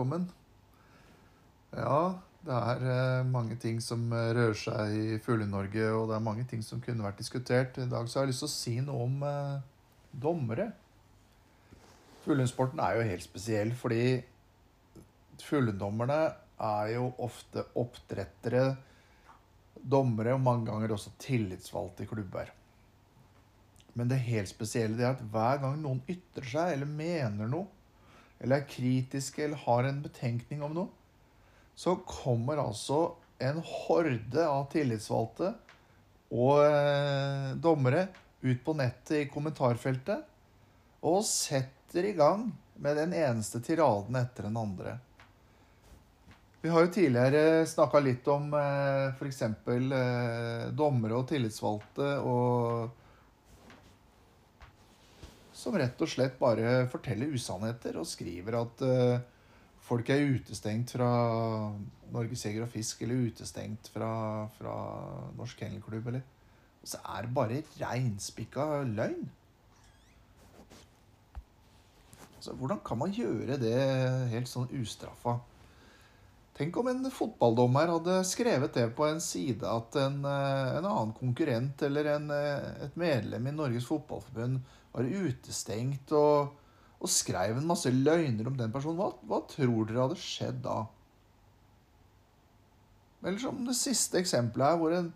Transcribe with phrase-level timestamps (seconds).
[0.00, 0.22] Velkommen.
[1.76, 1.96] Ja,
[2.40, 6.46] det er eh, mange ting som eh, rører seg i Fugle-Norge, og det er mange
[6.48, 7.76] ting som kunne vært diskutert.
[7.76, 9.58] I dag så har jeg lyst til å si noe om eh,
[10.24, 10.70] dommere.
[12.24, 14.06] Fuglehundsporten er jo helt spesiell, fordi
[15.44, 16.18] fugledommerne
[16.70, 18.64] er jo ofte oppdrettere,
[19.76, 22.54] dommere og mange ganger også tillitsvalgte i klubber.
[24.00, 27.68] Men det helt spesielle det er at hver gang noen ytrer seg eller mener noe,
[28.40, 30.88] eller er kritiske eller har en betenkning om noe,
[31.76, 33.02] så kommer altså
[33.40, 35.52] en horde av tillitsvalgte
[36.30, 38.08] og eh, dommere
[38.40, 40.26] ut på nettet i kommentarfeltet
[41.06, 42.50] og setter i gang
[42.80, 44.98] med den eneste tiraden etter den andre.
[46.60, 49.42] Vi har jo tidligere snakka litt om eh, f.eks.
[49.42, 52.99] Eh, dommere og tillitsvalgte og
[55.60, 59.18] som rett og slett bare forteller usannheter og skriver at uh,
[59.84, 61.10] folk er utestengt fra
[62.14, 64.12] Norges Jeger og Fisk eller utestengt fra,
[64.56, 64.76] fra
[65.38, 66.08] Norsk Kennelklubb.
[66.12, 66.24] Eller.
[66.80, 69.28] Og så er det bare reinspikka løgn.
[72.40, 73.76] Så hvordan kan man gjøre det
[74.32, 75.36] helt sånn ustraffa?
[76.56, 81.12] Tenk om en fotballdommer hadde skrevet det på en side at en, eh, en annen
[81.16, 84.60] konkurrent eller en, eh, et medlem i Norges Fotballforbund
[84.92, 86.54] var utestengt og,
[87.00, 88.98] og skrev en masse løgner om den personen.
[89.00, 90.82] Hva, hva tror dere hadde skjedd da?
[93.20, 95.10] Eller som det siste eksempelet her, hvor en,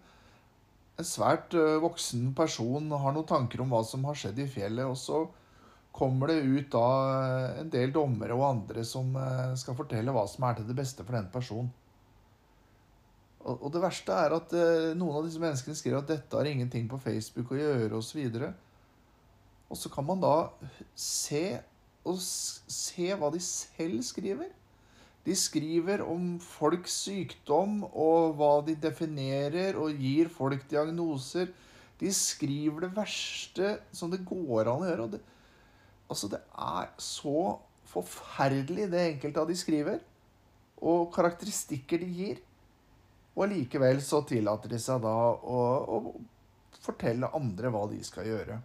[1.00, 4.98] en svært voksen person har noen tanker om hva som har skjedd i fjellet, og
[5.00, 5.24] så
[5.94, 6.88] kommer det ut da
[7.62, 9.14] en del dommere og andre som
[9.56, 11.70] skal fortelle hva som er til det beste for den personen.
[13.44, 14.52] Og, det verste er at
[14.96, 18.22] noen av disse menneskene skriver at dette har ingenting på Facebook å gjøre, osv.
[19.70, 20.34] Og, så kan man da
[20.98, 21.44] se,
[22.04, 24.52] se hva de selv skriver.
[25.24, 31.48] De skriver om folks sykdom og hva de definerer, og gir folk diagnoser.
[32.00, 35.06] De skriver det verste som det går an å gjøre.
[35.14, 35.22] Det,
[36.12, 37.54] altså, det er så
[37.88, 40.02] forferdelig, det enkelte av de skriver,
[40.84, 42.44] og karakteristikker de gir.
[43.34, 45.58] Og allikevel så tillater de seg da å,
[45.88, 48.60] å fortelle andre hva de skal gjøre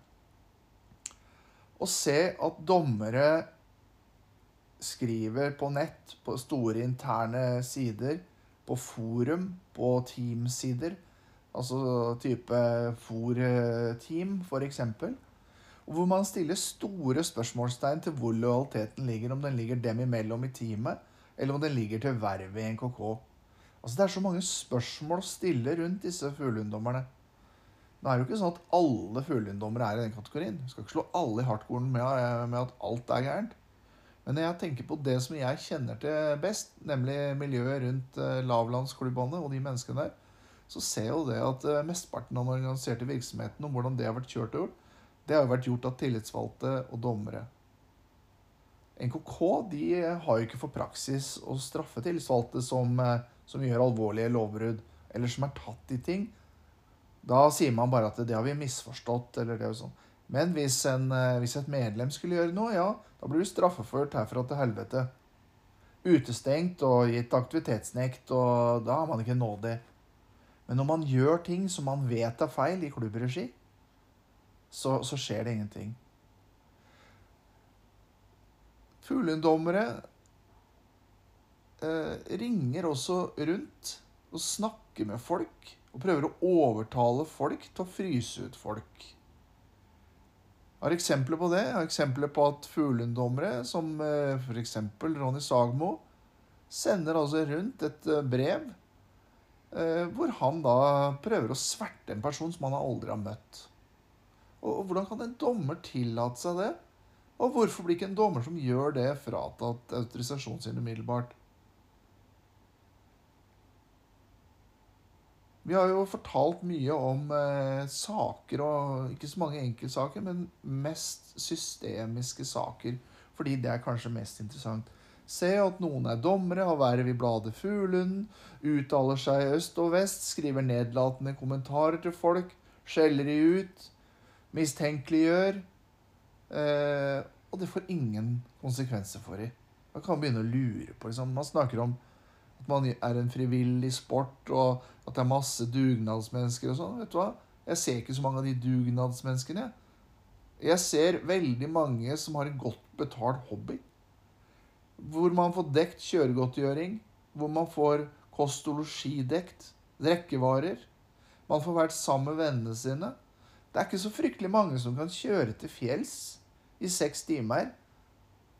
[1.79, 3.29] å se at dommere
[4.79, 8.19] skriver på nett, på store interne sider,
[8.67, 10.95] på forum, på teamsider,
[11.55, 11.79] altså
[12.21, 12.59] type
[13.07, 14.81] FOR-team f.eks.,
[15.89, 20.51] hvor man stiller store spørsmålstegn til hvor lojaliteten ligger, om den ligger dem imellom i
[20.53, 20.99] teamet,
[21.37, 22.99] eller om den ligger til vervet i NKK.
[23.83, 27.05] Altså Det er så mange spørsmål å stille rundt disse fuglehunddommerne.
[27.99, 30.59] Nå er det jo ikke sånn at alle fuglehunddommere er i den kategorien.
[30.63, 32.05] Vi skal ikke slå alle i hardcoren med,
[32.47, 33.57] med, at alt er gærent.
[34.23, 38.39] Men når jeg tenker på det som jeg kjenner til best, nemlig miljøet rundt uh,
[38.45, 40.15] lavlandsklubbene og de menneskene der,
[40.69, 44.15] så ser jo det at uh, mesteparten av den organiserte virksomheten og hvordan det har
[44.15, 44.81] vært kjørt og gjort,
[45.27, 47.43] det har jo vært gjort av tillitsvalgte og dommere.
[48.99, 49.35] NKK
[49.71, 49.83] de
[50.23, 52.95] har jo ikke for praksis å straffe tillitsvalgte som,
[53.47, 54.81] som gjør alvorlige lovbrudd,
[55.15, 56.27] eller som er tatt i ting
[57.29, 59.37] da sier man bare at det har vi misforstått.
[59.37, 59.95] eller det og sånn.
[60.33, 64.17] Men hvis, en, eh, hvis, et medlem skulle gjøre noe, ja, da blir du straffeført
[64.17, 65.05] herfra til helvete.
[66.05, 69.77] Utestengt og gitt aktivitetsnekt, og da har man ikke nådig.
[70.67, 73.47] Men når man gjør ting som man vet er feil i klubbregi,
[74.69, 75.95] så, så skjer det ingenting.
[79.09, 79.85] Fuglehunddommere
[81.81, 83.95] eh, ringer også rundt
[84.29, 89.07] og snakker med folk og prøver å overtale folk til å fryse ut folk.
[90.79, 91.63] Jeg har eksempler på det.
[91.65, 94.77] Jeg har eksempler på at fugleungdommere, som eh, f.eks.
[95.03, 95.97] Ronny Sagmo,
[96.71, 98.69] sender altså rundt et eh, brev
[99.73, 100.77] eh, hvor han da
[101.23, 103.65] prøver å sverte en person som han aldri har møtt.
[104.63, 106.71] Og Hvordan kan en dommer tillate seg det?
[107.39, 111.35] Og hvorfor blir ikke en dommer som gjør det, fratatt autorisasjonen sin umiddelbart?
[115.69, 121.35] Vi har jo fortalt mye om eh, saker, og ikke så mange enkeltsaker, men mest
[121.37, 122.95] systemiske saker.
[123.37, 124.89] Fordi det er kanskje mest interessant.
[125.29, 128.23] Se at noen er dommere, har verv i bladet Fuglen,
[128.65, 132.49] uttaler seg øst og vest, skriver nedlatende kommentarer til folk,
[132.89, 133.85] skjeller de ut,
[134.57, 135.61] mistenkeliggjør.
[136.49, 137.19] Eh,
[137.53, 139.53] og det får ingen konsekvenser for dem.
[139.93, 141.37] Man kan begynne å lure på liksom.
[141.37, 141.93] Man snakker om
[142.69, 146.97] man er en frivillig sport, og at det er masse dugnadsmennesker og sånn.
[147.01, 147.31] Vet du hva?
[147.69, 149.67] Jeg ser ikke så mange av de dugnadsmenneskene.
[150.59, 153.77] Jeg ser veldig mange som har en godt betalt hobby.
[154.99, 156.97] Hvor man får dekt kjøregodtgjøring.
[157.37, 159.71] Hvor man får kost og losji dekt.
[160.01, 160.81] Drikkevarer.
[161.49, 163.13] Man får vært sammen med vennene sine.
[163.69, 166.13] Det er ikke så fryktelig mange som kan kjøre til fjells
[166.81, 167.69] i seks timer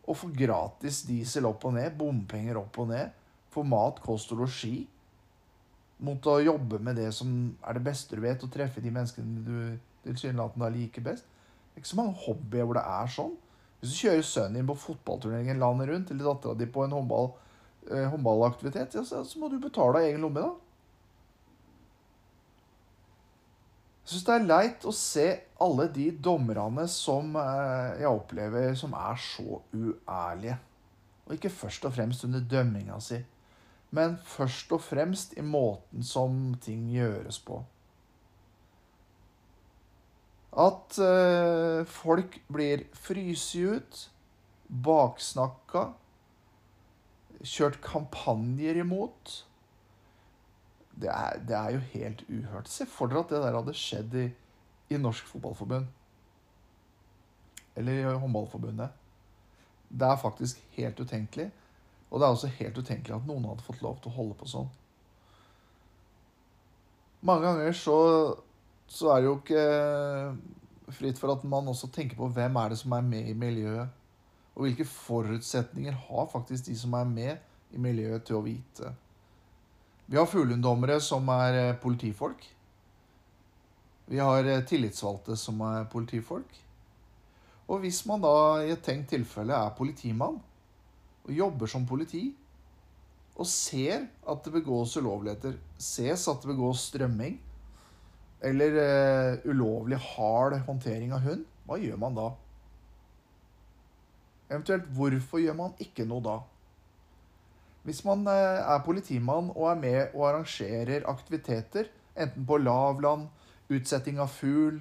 [0.10, 3.14] og få gratis diesel opp og ned, bompenger opp og ned,
[3.54, 4.88] få mat, kost og losji.
[6.06, 7.32] Mot å jobbe med det som
[7.68, 9.58] er det beste du vet, og treffe de menneskene du
[10.08, 11.28] tilsynelatende liker best.
[11.28, 13.36] Det er ikke så mange hobbyer hvor det er sånn.
[13.80, 17.30] Hvis du kjører sønnen din på fotballturneringen landet rundt, eller dattera di på en håndball,
[17.90, 20.56] eh, håndballaktivitet, ja, så, så, må du betale av egen lomme, da.
[24.04, 25.28] Jeg syns det er leit å se
[25.62, 30.58] alle de dommerne som eh, jeg opplever som er så uærlige.
[31.28, 33.20] Og ikke først og fremst under dømminga si,
[33.96, 37.64] men først og fremst i måten som ting gjøres på.
[40.60, 44.00] At eh, folk blir fryst ut,
[44.70, 45.92] baksnakka,
[47.46, 49.36] kjørt kampanjer imot.
[51.00, 52.70] Det er, det er, jo helt uhørt.
[52.70, 54.26] Se for dere at det der hadde skjedd i,
[54.92, 55.88] i Norsk Fotballforbund.
[57.80, 58.90] Eller i Håndballforbundet.
[59.90, 61.48] Det er faktisk helt utenkelig.
[62.10, 64.50] Og det er også helt utenkelig at noen hadde fått lov til å holde på
[64.50, 64.70] sånn.
[67.26, 67.98] Mange ganger så,
[68.88, 69.66] så er det jo ikke
[70.96, 73.92] fritt for at man også tenker på hvem er det som er med i miljøet.
[74.56, 78.94] Og hvilke forutsetninger har faktisk de som er med i miljøet, til å vite.
[80.10, 82.42] Vi har fuglehunddommere som er eh, politifolk.
[84.10, 86.58] Vi har eh, tillitsvalgte som er politifolk.
[87.70, 88.34] Og hvis man da
[88.66, 90.40] i et tenkt tilfelle er politimann
[91.26, 92.30] og jobber som politi,
[93.40, 97.38] og ser at det begås ulovligheter, ses at det begås strømming
[98.44, 102.30] eller uh, ulovlig hard håndtering av hund, hva gjør man da?
[104.50, 106.38] Eventuelt hvorfor gjør man ikke noe da?
[107.88, 113.28] Hvis man uh, er politimann og er med og arrangerer aktiviteter, enten på lavland,
[113.70, 114.80] utsetting av fugl,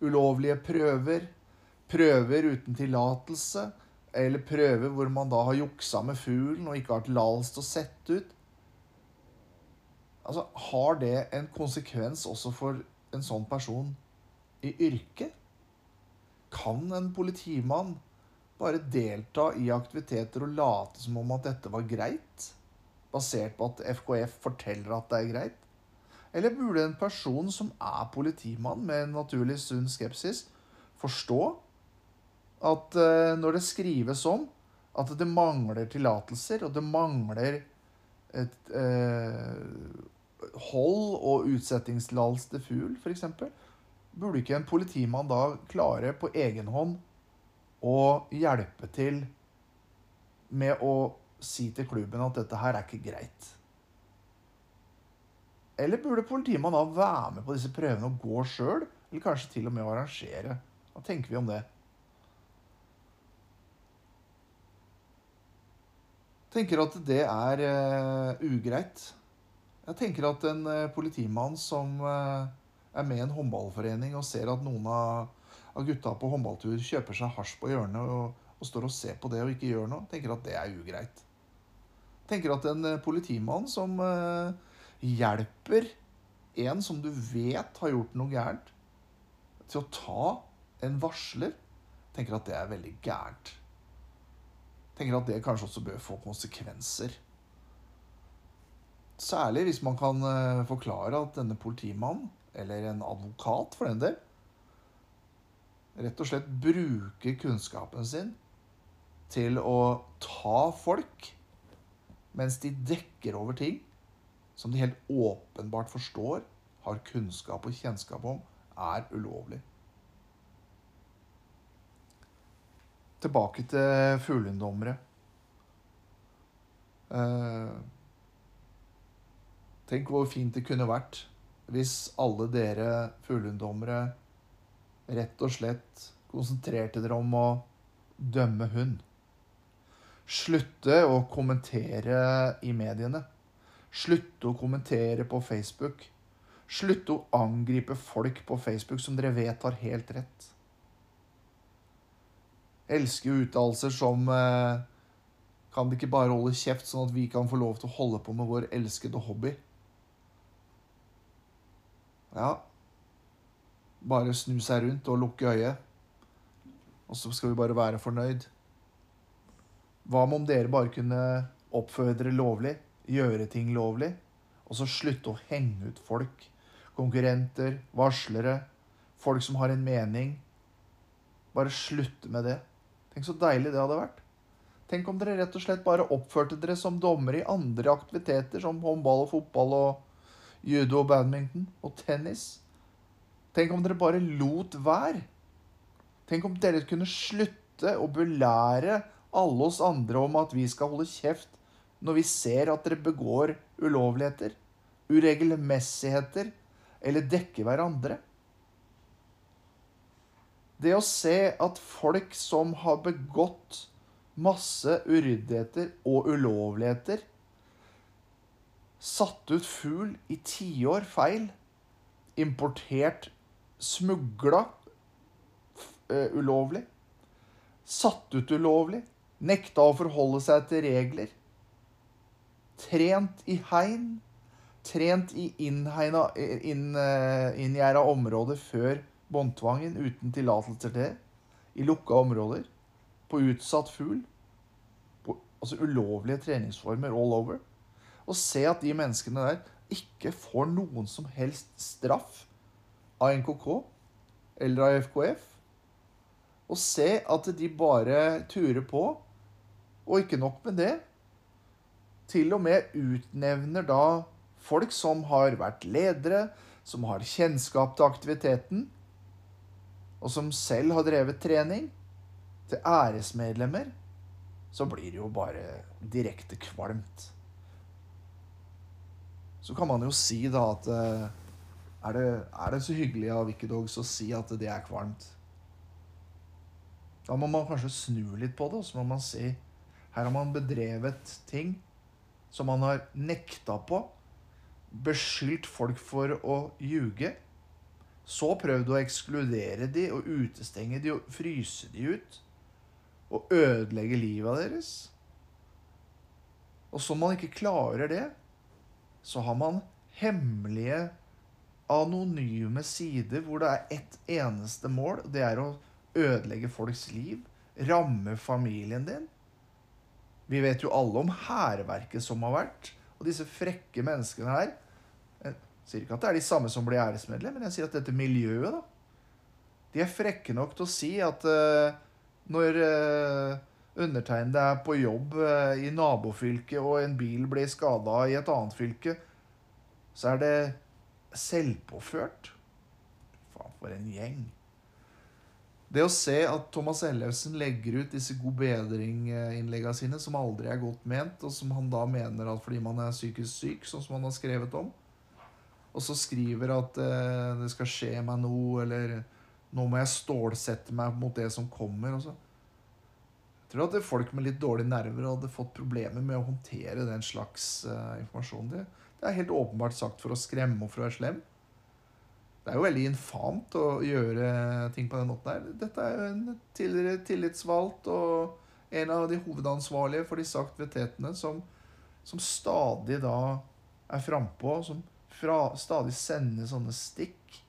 [0.00, 1.26] ulovlige prøver,
[1.90, 3.70] prøver uten tillatelse,
[4.14, 7.68] eller prøver hvor man da har juksa med fuglen og ikke har tillatelse til å
[7.70, 8.36] sette ut
[10.30, 12.76] Altså, Har det en konsekvens også for
[13.16, 13.88] en sånn person
[14.62, 15.32] i yrket?
[16.54, 17.96] Kan en politimann
[18.60, 22.46] bare delta i aktiviteter og late som om at dette var greit?
[23.10, 25.58] Basert på at FKF forteller at det er greit?
[26.36, 30.44] Eller burde en person som er politimann med en naturlig sunn skepsis,
[31.00, 31.40] forstå
[32.60, 34.46] at uh, når det skrives om
[35.00, 37.60] at det mangler tillatelser, og det mangler
[38.36, 43.24] et uh, hold og utsettingstillatelse til fugl, f.eks.,
[44.20, 46.96] burde ikke en politimann da klare på egen hånd
[47.86, 49.22] å hjelpe til
[50.50, 50.94] med å
[51.40, 53.50] si til klubben at dette her er ikke greit?
[55.80, 58.82] Eller burde politimannen da være med på disse prøvene og gå sjøl?
[59.10, 60.58] Eller kanskje til og med arrangere?
[60.92, 61.62] Hva tenker vi om det?
[66.52, 69.02] Tenker at det er uh, ugreit.
[69.86, 72.46] Jeg tenker at en uh, politimann som uh,
[72.90, 75.36] er med i en håndballforening og ser at noen av
[75.78, 79.28] av gutta på håndballtur kjøper seg hasj på hjørnet og, og, står og ser på
[79.30, 81.20] det og ikke gjør noe, tenker at det er ugreit.
[82.26, 83.94] Tenker at en politimann som
[84.98, 85.86] hjelper
[86.66, 88.74] en som du vet har gjort noe gærent,
[89.70, 90.26] til å ta
[90.86, 91.54] en varsler,
[92.16, 93.54] tenker at det er veldig gærent.
[95.00, 97.14] Tenker at det kanskje også bør få konsekvenser.
[99.20, 104.16] Særlig hvis man kan uh, forklare at denne politimannen, eller en advokat for den del,
[106.00, 108.32] rett og slett bruker kunnskapen sin
[109.30, 111.30] til å ta folk
[112.36, 113.80] mens de dekker over ting
[114.58, 116.42] som de helt åpenbart forstår,
[116.84, 118.40] har kunnskap og kjennskap om,
[118.76, 119.60] er ulovlig.
[123.20, 124.94] Tilbake til fuglehunddommere.
[127.10, 127.72] Eh,
[129.90, 131.24] tenk hvor fint det kunne vært
[131.70, 132.90] hvis alle dere
[133.26, 134.00] fuglehunddommere
[135.14, 137.46] rett og slett konsentrerte dere om å
[138.16, 139.00] dømme hund.
[140.30, 142.20] Slutte å kommentere
[142.62, 143.24] i mediene.
[143.90, 146.04] Slutte å kommentere på Facebook.
[146.70, 150.46] Slutte å angripe folk på Facebook som dere vet har helt rett.
[152.90, 154.80] Elsker jo uttalelser som eh,
[155.74, 158.18] Kan det ikke bare holde kjeft, sånn at vi kan få lov til å holde
[158.26, 159.52] på med vår elskede hobby?
[162.34, 162.56] Ja,
[164.00, 165.78] bare snu seg rundt og lukke øyet.
[167.10, 168.46] Og så skal vi bare være fornøyd.
[170.10, 171.20] Hva med om dere bare kunne
[171.76, 172.76] oppføre lovlig,
[173.10, 174.12] gjøre ting lovlig,
[174.66, 176.46] og så slutte å henge ut folk?
[176.96, 178.60] Konkurrenter, varslere,
[179.18, 180.34] folk som har en mening.
[181.54, 182.58] Bare slutte med det.
[183.14, 184.20] Tenk så deilig det hadde vært.
[184.90, 188.80] Tenk om dere rett og slett bare oppførte dere som dommere i andre aktiviteter, som
[188.82, 192.58] håndball og fotball og judo og badminton og tennis.
[193.54, 195.22] Tenk om dere bare lot være.
[196.30, 199.00] Tenk om dere kunne slutte å belære
[199.34, 201.54] alle oss andre om at vi skal holde kjeft
[202.00, 203.52] når vi ser at dere begår
[203.82, 204.54] ulovligheter,
[205.10, 206.50] uregelmessigheter
[207.00, 208.18] eller dekker hverandre.
[210.80, 213.84] Det å se at folk som har begått
[214.40, 217.20] masse uryddigheter og ulovligheter,
[219.00, 221.50] satt ut fugl i tiår feil,
[222.40, 223.28] importert,
[223.80, 224.62] smugla
[226.12, 226.82] uh, ulovlig,
[227.84, 229.02] satt ut ulovlig,
[229.40, 231.30] nekta å forholde seg til regler,
[232.80, 234.08] trent i hegn,
[234.84, 239.00] trent i innhegna, inn, inngjerda områder før
[239.32, 241.16] båndtvangen uten tillatelser til,
[241.74, 242.64] i lukka områder,
[243.30, 244.20] på utsatt fugl,
[245.24, 247.60] på altså ulovlige treningsformer all over,
[248.26, 249.60] og se at de menneskene der
[249.90, 252.44] ikke får noen som helst straff
[253.22, 253.66] av NKK
[254.66, 255.46] eller av FKF,
[256.70, 259.04] og se at de bare turer på,
[260.06, 260.92] og ikke nok med det,
[262.30, 264.22] til og med utnevner da
[264.62, 266.48] folk som har vært ledere,
[266.86, 268.86] som har kjennskap til aktiviteten,
[270.20, 271.88] og som selv har drevet trening,
[272.70, 273.88] til æresmedlemmer,
[274.70, 277.24] så blir det jo bare direkte kvalmt.
[279.60, 281.24] Så kan man jo si da at eh,
[282.06, 285.26] er det, er det så hyggelig av Wikidogs å si at det er kvalmt?
[287.26, 289.50] Da må man kanskje snu litt på det, og så må man si
[290.14, 291.76] her har man bedrevet ting
[292.50, 294.00] som man har nekta på,
[294.90, 297.36] beskyldt folk for å ljuge.
[298.24, 302.40] Så prøv du å ekskludere de og utestenge de og fryse de ut.
[303.30, 304.90] Og ødelegge livet deres.
[306.90, 308.24] Og som man ikke klarer det,
[309.22, 309.80] så har man
[310.18, 311.08] hemmelige,
[311.90, 315.24] anonyme sider hvor det er ett eneste mål.
[315.26, 315.72] Det er å
[316.14, 317.40] ødelegge folks liv.
[317.88, 319.26] Ramme familien din.
[320.50, 322.92] Vi vet jo alle om hærverket som har vært.
[323.18, 324.72] Og disse frekke menneskene her
[325.90, 328.14] sier ikke at det er de samme som blir æresmedlem, men jeg sier at dette
[328.14, 328.82] miljøet, da
[329.90, 331.90] De er frekke nok til å si at uh,
[332.54, 333.56] når uh,
[333.98, 338.76] undertegnede er på jobb uh, i nabofylket, og en bil blir skada i et annet
[338.78, 339.16] fylke,
[340.14, 340.54] så er det
[341.34, 342.52] selvpåført.
[343.56, 344.40] Faen, for en gjeng.
[345.90, 350.78] Det å se at Thomas Ellefsen legger ut disse god bedring-innleggene sine, som aldri er
[350.78, 354.14] godt ment, og som han da mener at fordi man er psykisk syk, sånn som
[354.14, 354.92] han har skrevet om,
[355.90, 359.16] og så skriver at eh, det skal skje meg noe, eller
[359.74, 362.14] nå må jeg stålsette meg mot det som kommer.
[362.16, 362.34] og så.
[363.64, 367.22] Jeg tror at folk med litt dårlige nerver hadde fått problemer med å håndtere den
[367.22, 368.70] slags uh, informasjon.
[368.72, 368.84] Det,
[369.20, 371.38] det er helt åpenbart sagt for å skremme og for å være slem.
[372.60, 374.48] Det er jo veldig infamt å gjøre
[374.94, 375.68] ting på den måten her.
[375.80, 378.58] Dette er jo en tidligere tillitsvalgt og
[379.00, 381.62] en av de hovedansvarlige for disse aktivitetene som,
[382.26, 383.38] som stadig da
[384.10, 385.00] er frampå, som
[385.40, 387.60] fra, stadig sende sånne stikk.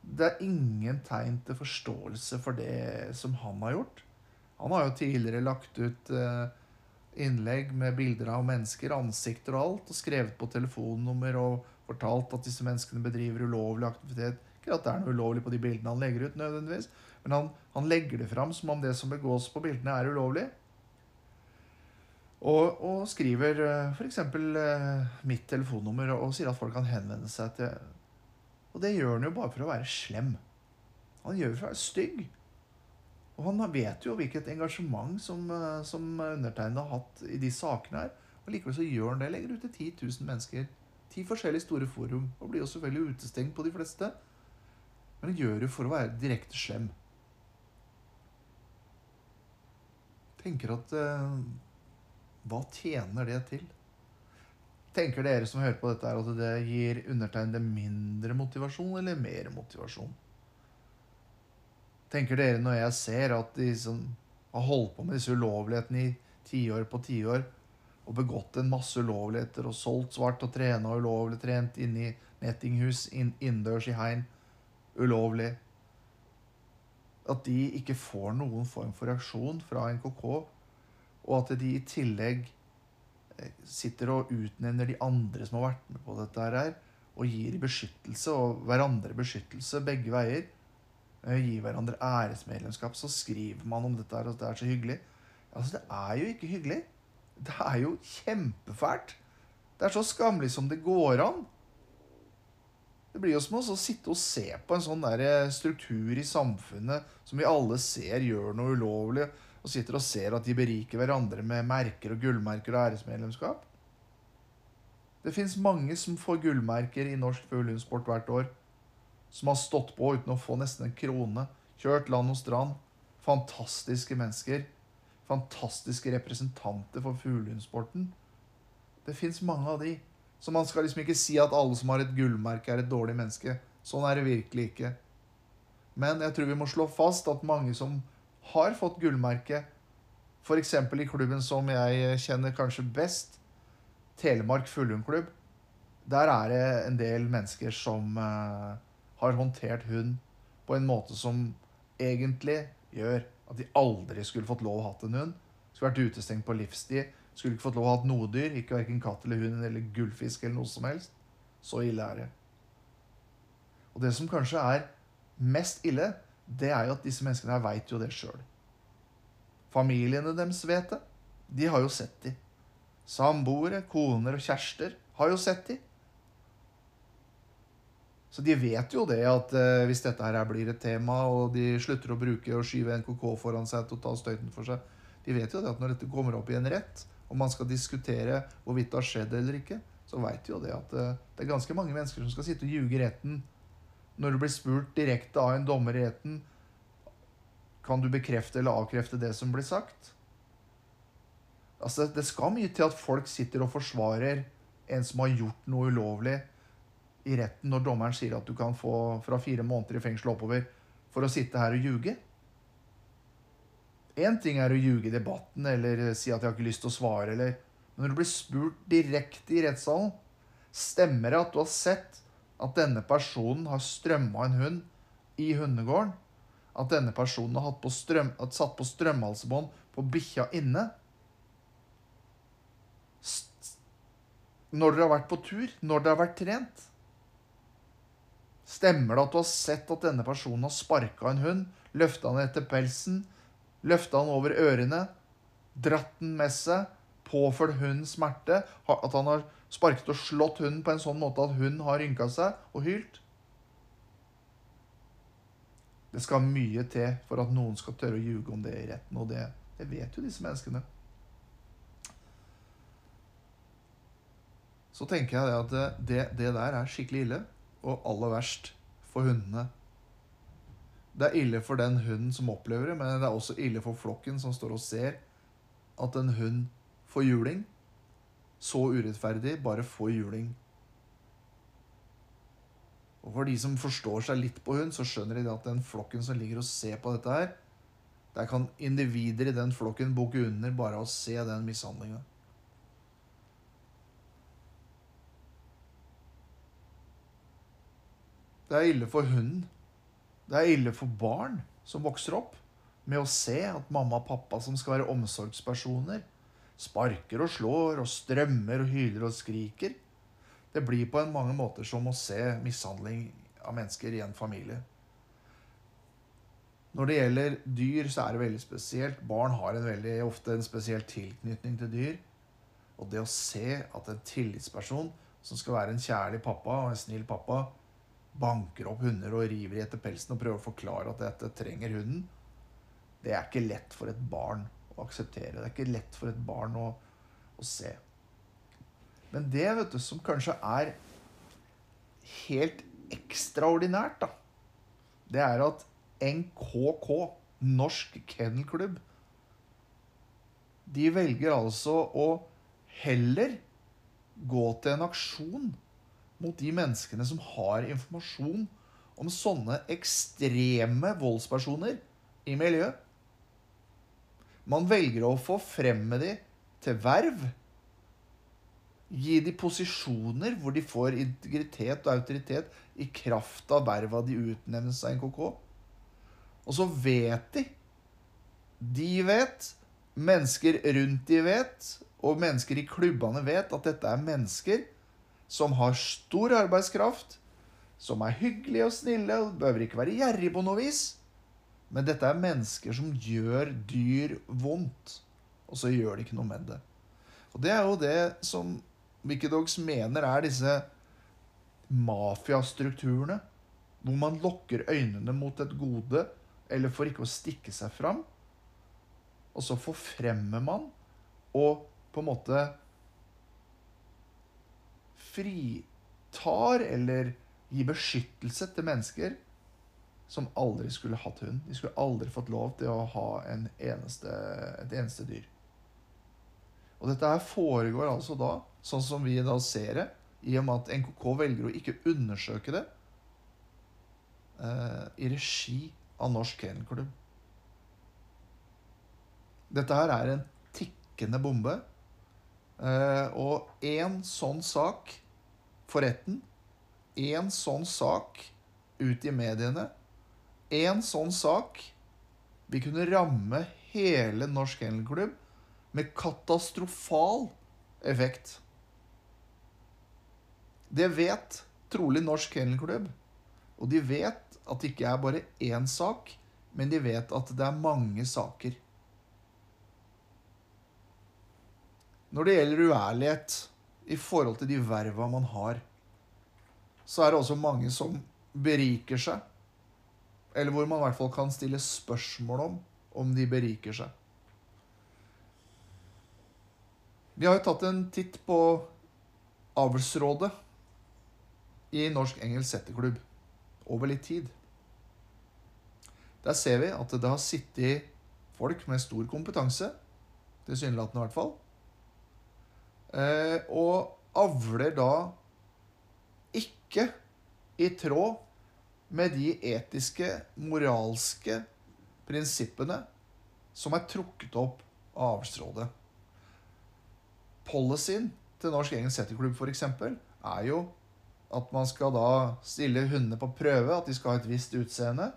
[0.00, 4.02] Det er ingen tegn til forståelse for det som han har gjort.
[4.60, 6.46] Han har jo tidligere lagt ut eh,
[7.24, 12.46] innlegg med bilder av mennesker, ansikter og alt, og skrevet på telefonnummer og fortalt at
[12.46, 14.42] disse menneskene bedriver ulovlig aktivitet.
[14.60, 16.90] Ikke at det er noe ulovlig på de bildene han legger ut, nødvendigvis,
[17.24, 20.46] men han, han legger det fram som om det som begås på bildene, er ulovlig.
[22.40, 24.18] Og, og skriver uh, f.eks.
[24.32, 27.74] Uh, mitt telefonnummer og, sier at folk kan henvende seg til
[28.72, 30.34] Og det gjør han jo bare for å være slem.
[31.26, 32.22] Han gjør det for å være stygg.
[33.36, 38.06] Og han vet jo hvilket engasjement som, uh, som undertegnede har hatt i de sakene
[38.06, 38.12] her.
[38.46, 39.32] Og likevel så gjør han det.
[39.34, 40.68] Legger ut til 10 000 mennesker
[41.10, 44.12] ti forskjellige store forum og blir jo selvfølgelig utestengt på de fleste.
[45.20, 46.88] Men han gjør det for å være direkte slem.
[50.40, 51.34] Tenker at eh,
[52.48, 53.66] Hva tjener det til?
[54.96, 59.52] Tenker dere som hører på dette, her at det gir undertegnede mindre motivasjon eller mer
[59.54, 60.10] motivasjon?
[62.10, 64.00] Tenker dere når jeg ser at de som
[64.50, 66.14] har holdt på med disse ulovlighetene i
[66.50, 67.44] tiår på tiår,
[68.10, 73.04] og begått en masse ulovligheter og solgt svart og trena ulovlig, trent inne i nettinghus,
[73.14, 74.24] inn, innendørs i hegn,
[74.98, 75.52] ulovlig
[77.30, 80.24] At de ikke får noen form for reaksjon fra NKK
[81.26, 82.46] og at de i tillegg
[83.38, 86.72] eh, sitter og utnevner de andre som har vært med på dette her,
[87.20, 90.46] og gir beskyttelse, og hverandre beskyttelse begge veier.
[91.26, 92.96] Eh, gir hverandre æresmedlemskap.
[92.96, 94.98] Så skriver man om dette her, og det er så hyggelig.
[95.52, 96.82] Altså, det er jo ikke hyggelig.
[97.40, 99.16] Det er jo kjempefælt.
[99.80, 101.44] Det er så skammelig som det går an.
[103.12, 106.26] Det blir jo som å sitte og se på en sånn der eh, struktur i
[106.26, 109.26] samfunnet som vi alle ser gjør noe ulovlig,
[109.60, 113.66] og sitter og ser at de beriker hverandre med merker og gullmerker og æresmedlemskap.
[115.20, 118.46] Det fins mange som får gullmerker i norsk fuglehundsport hvert år.
[119.30, 121.44] Som har stått på uten å få nesten en krone.
[121.80, 122.78] Kjørt land og strand.
[123.26, 124.64] Fantastiske mennesker.
[125.28, 128.08] Fantastiske representanter for fuglehundsporten.
[129.04, 129.98] Det fins mange av de.
[130.40, 133.12] Så man skal liksom ikke si at alle som har et gullmerke, er et dårlig
[133.18, 133.58] menneske.
[133.84, 134.94] Sånn er det virkelig ikke.
[136.00, 137.98] Men jeg tror vi må slå fast at mange som
[138.52, 139.64] har fått gullmerke,
[140.42, 140.74] f.eks.
[140.74, 143.36] i klubben som jeg kjenner kanskje best,
[144.20, 145.28] Telemark Fullhundklubb,
[146.10, 148.76] der er det en del mennesker som uh,
[149.20, 150.16] har håndtert hund
[150.66, 151.54] på en måte som
[152.00, 155.32] egentlig gjør at de aldri skulle fått lov å ha en hund.
[155.72, 157.10] Skulle vært utestengt på livstid.
[157.34, 158.54] Skulle ikke fått lov å ha noe dyr.
[158.58, 161.14] Ikke verken katt eller hund eller gullfisk eller noe som helst.
[161.62, 162.28] Så ille er det.
[163.94, 164.86] Og det som kanskje er
[165.40, 166.12] mest ille,
[166.50, 168.38] det er jo at disse menneskene her veit jo det sjøl.
[169.70, 170.98] Familiene deres vet det.
[171.50, 172.32] De har jo sett de.
[173.10, 175.78] Samboere, koner og kjærester har jo sett de.
[178.30, 181.74] Så de vet jo det at eh, hvis dette her blir et tema, og de
[181.82, 184.78] slutter å bruke og skyve NKK foran seg ta støyten for seg
[185.26, 187.68] De vet jo det at når dette kommer opp i en rett, og man skal
[187.68, 191.50] diskutere hvorvidt det har skjedd eller ikke, så veit jo det at eh, det er
[191.50, 193.42] ganske mange mennesker som skal sitte og ljuge retten.
[194.20, 196.40] Når du blir spurt direkte av en dommer i retten
[197.86, 200.12] kan du bekrefte eller avkrefte det som blir sagt.
[201.80, 204.44] Altså, Det skal mye til at folk sitter og forsvarer
[204.90, 206.36] en som har gjort noe ulovlig,
[207.28, 210.62] i retten når dommeren sier at du kan få fra fire måneder i fengsel oppover
[211.12, 212.14] for å sitte her og ljuge.
[214.16, 216.90] Én ting er å ljuge i debatten eller si at 'jeg har ikke lyst til
[216.90, 217.56] å svare', eller
[217.96, 220.12] Men når du blir spurt direkte i rettssalen,
[220.72, 222.20] stemmer det at du har sett
[222.60, 224.80] at denne personen har strømma en hund
[225.40, 226.12] i hundegården?
[226.80, 230.86] At denne personen har på strøm, satt på strømhalsbånd på bikkja inne?
[234.70, 235.72] Når dere har vært på tur?
[235.82, 236.86] Når dere har vært trent?
[238.70, 241.64] Stemmer det at du har sett at denne personen har sparka en hund,
[241.98, 243.24] løfta den etter pelsen,
[243.82, 245.08] løfta den over ørene,
[245.74, 246.86] dratt den med seg,
[247.26, 251.56] påført hunden smerte, at han har sparket og slått hunden på en sånn måte at
[251.56, 253.20] hunden har rynka seg og hylt?
[256.10, 259.20] Det skal mye til for at noen skal tørre å ljuge om det i retten,
[259.20, 259.44] og det,
[259.78, 260.82] det vet jo disse menneskene.
[264.90, 267.44] Så tenker jeg at det, det der er skikkelig ille
[267.80, 268.74] og aller verst
[269.12, 269.68] for hundene.
[271.16, 273.96] Det er ille for den hunden som opplever det, men det er også ille for
[273.96, 275.16] flokken som står og ser
[276.00, 276.66] at en hund
[277.10, 277.62] får juling.
[278.60, 280.50] Så urettferdig bare få juling.
[283.20, 286.24] Og for de som forstår seg litt på hund, så skjønner de at den flokken
[286.24, 287.52] som ligger og ser på dette her,
[288.36, 292.20] der kan individer i den flokken bukke under bare av å se den mishandlinga.
[298.70, 299.64] Det er ille for hunden.
[300.46, 302.54] Det er ille for barn som vokser opp
[303.10, 306.22] med å se at mamma og pappa, som skal være omsorgspersoner,
[306.80, 309.92] sparker og slår og strømmer og hyler og skriker.
[310.70, 313.26] Det blir på en mange måter som å se mishandling
[313.66, 314.78] av mennesker i en familie.
[316.96, 319.20] Når det gjelder dyr, så er det veldig spesielt.
[319.26, 322.16] Barn har en veldig, ofte en spesiell tilknytning til dyr.
[322.98, 325.12] Og det å se at en tillitsperson
[325.42, 327.62] som skal være en kjærlig pappa og en snill pappa,
[328.40, 331.94] banker opp hunder og river i etter pelsen og prøver å forklare at dette trenger
[331.96, 332.26] hunden,
[333.20, 334.64] det er ikke lett for et barn
[335.04, 335.56] akseptere.
[335.56, 336.88] Det er ikke lett for et barn å,
[337.58, 337.92] å se.
[339.30, 340.94] Men det vet du, som kanskje er
[342.46, 342.82] helt
[343.14, 344.30] ekstraordinært, da,
[345.30, 345.86] det er at
[346.20, 347.08] NKK,
[347.60, 348.98] Norsk Kennelklubb,
[350.90, 352.26] de velger altså å
[353.02, 353.58] heller
[354.50, 355.70] gå til en aksjon
[356.40, 358.64] mot de menneskene som har informasjon
[359.20, 361.98] om sånne ekstreme voldspersoner
[362.48, 362.96] i miljøet.
[364.70, 366.34] Man velger å få fremme de
[366.84, 367.42] til verv.
[369.10, 375.02] Gi de posisjoner hvor de får integritet og autoritet i kraft av verva de utnevnes
[375.02, 375.40] av NKK.
[376.66, 377.66] Og så vet de
[378.80, 379.66] De vet
[380.16, 381.88] mennesker rundt de vet,
[382.24, 384.86] og mennesker i klubbene vet at dette er mennesker
[385.50, 387.36] som har stor arbeidskraft,
[388.00, 391.02] som er hyggelige og snille og behøver ikke være gjerrig på noe vis.
[391.90, 395.16] Men dette er mennesker som gjør dyr vondt,
[395.70, 396.78] og så gjør de ikke noe med det.
[397.54, 398.76] Og det er jo det som
[399.26, 400.76] Wikidogs mener er disse
[401.90, 403.40] mafiastrukturene,
[404.00, 406.24] hvor man lokker øynene mot et gode,
[406.70, 408.22] eller for ikke å stikke seg fram.
[409.50, 410.86] Og så forfremmer man
[411.58, 411.82] og
[412.14, 412.62] på en måte
[415.30, 417.32] fritar eller
[417.70, 419.34] gir beskyttelse til mennesker
[420.30, 421.64] som aldri skulle hatt hund.
[421.66, 424.30] De skulle aldri fått lov til å ha en eneste,
[424.78, 425.48] et eneste dyr.
[427.00, 428.52] Og dette her foregår altså da,
[428.86, 430.06] sånn som vi da ser det,
[430.46, 432.84] i og med at NKK velger å ikke undersøke det,
[434.62, 435.80] eh, i regi
[436.20, 437.10] av Norsk Kennelklubb.
[439.80, 441.80] Dette her er en tikkende bombe.
[442.78, 445.10] Eh, og én sånn sak
[445.90, 446.38] for retten,
[447.18, 448.44] én sånn sak
[449.00, 449.90] ut i mediene,
[450.70, 451.80] én sånn sak
[452.70, 455.34] vil kunne ramme hele Norsk Handelklubb
[455.96, 457.48] med katastrofal
[458.06, 458.60] effekt.
[460.88, 463.08] Det vet trolig Norsk Handelklubb.
[463.80, 466.30] Og de vet at det ikke er bare én sak,
[466.76, 468.76] men de vet at det er mange saker.
[472.30, 473.56] Når det gjelder uærlighet
[474.14, 475.80] i forhold til de verva man har,
[477.02, 478.14] så er det også mange som
[478.54, 479.40] beriker seg.
[480.54, 482.78] Eller hvor man i hvert fall kan stille spørsmål om
[483.20, 484.10] om de beriker seg.
[487.40, 488.58] Vi har jo tatt en titt på
[489.80, 490.50] avlsrådet
[491.96, 493.16] i Norsk Engelsk Setterklubb
[493.90, 494.46] over litt tid.
[496.44, 498.06] Der ser vi at det har sittet
[498.60, 499.90] folk med stor kompetanse,
[500.68, 501.52] tilsynelatende i hvert fall,
[503.10, 505.12] Eh, og avler da
[506.54, 507.08] ikke
[507.82, 508.36] i tråd
[509.10, 511.60] med de etiske, moralske
[512.28, 513.00] prinsippene
[513.74, 514.82] som er trukket opp
[515.16, 515.88] av avlsrådet.
[517.66, 519.84] Policyen til Norsk Engelsk Setterklubb f.eks.
[519.84, 520.80] er jo
[521.50, 522.30] at man skal da
[522.62, 525.30] stille hundene på prøve, at de skal ha et visst utseende.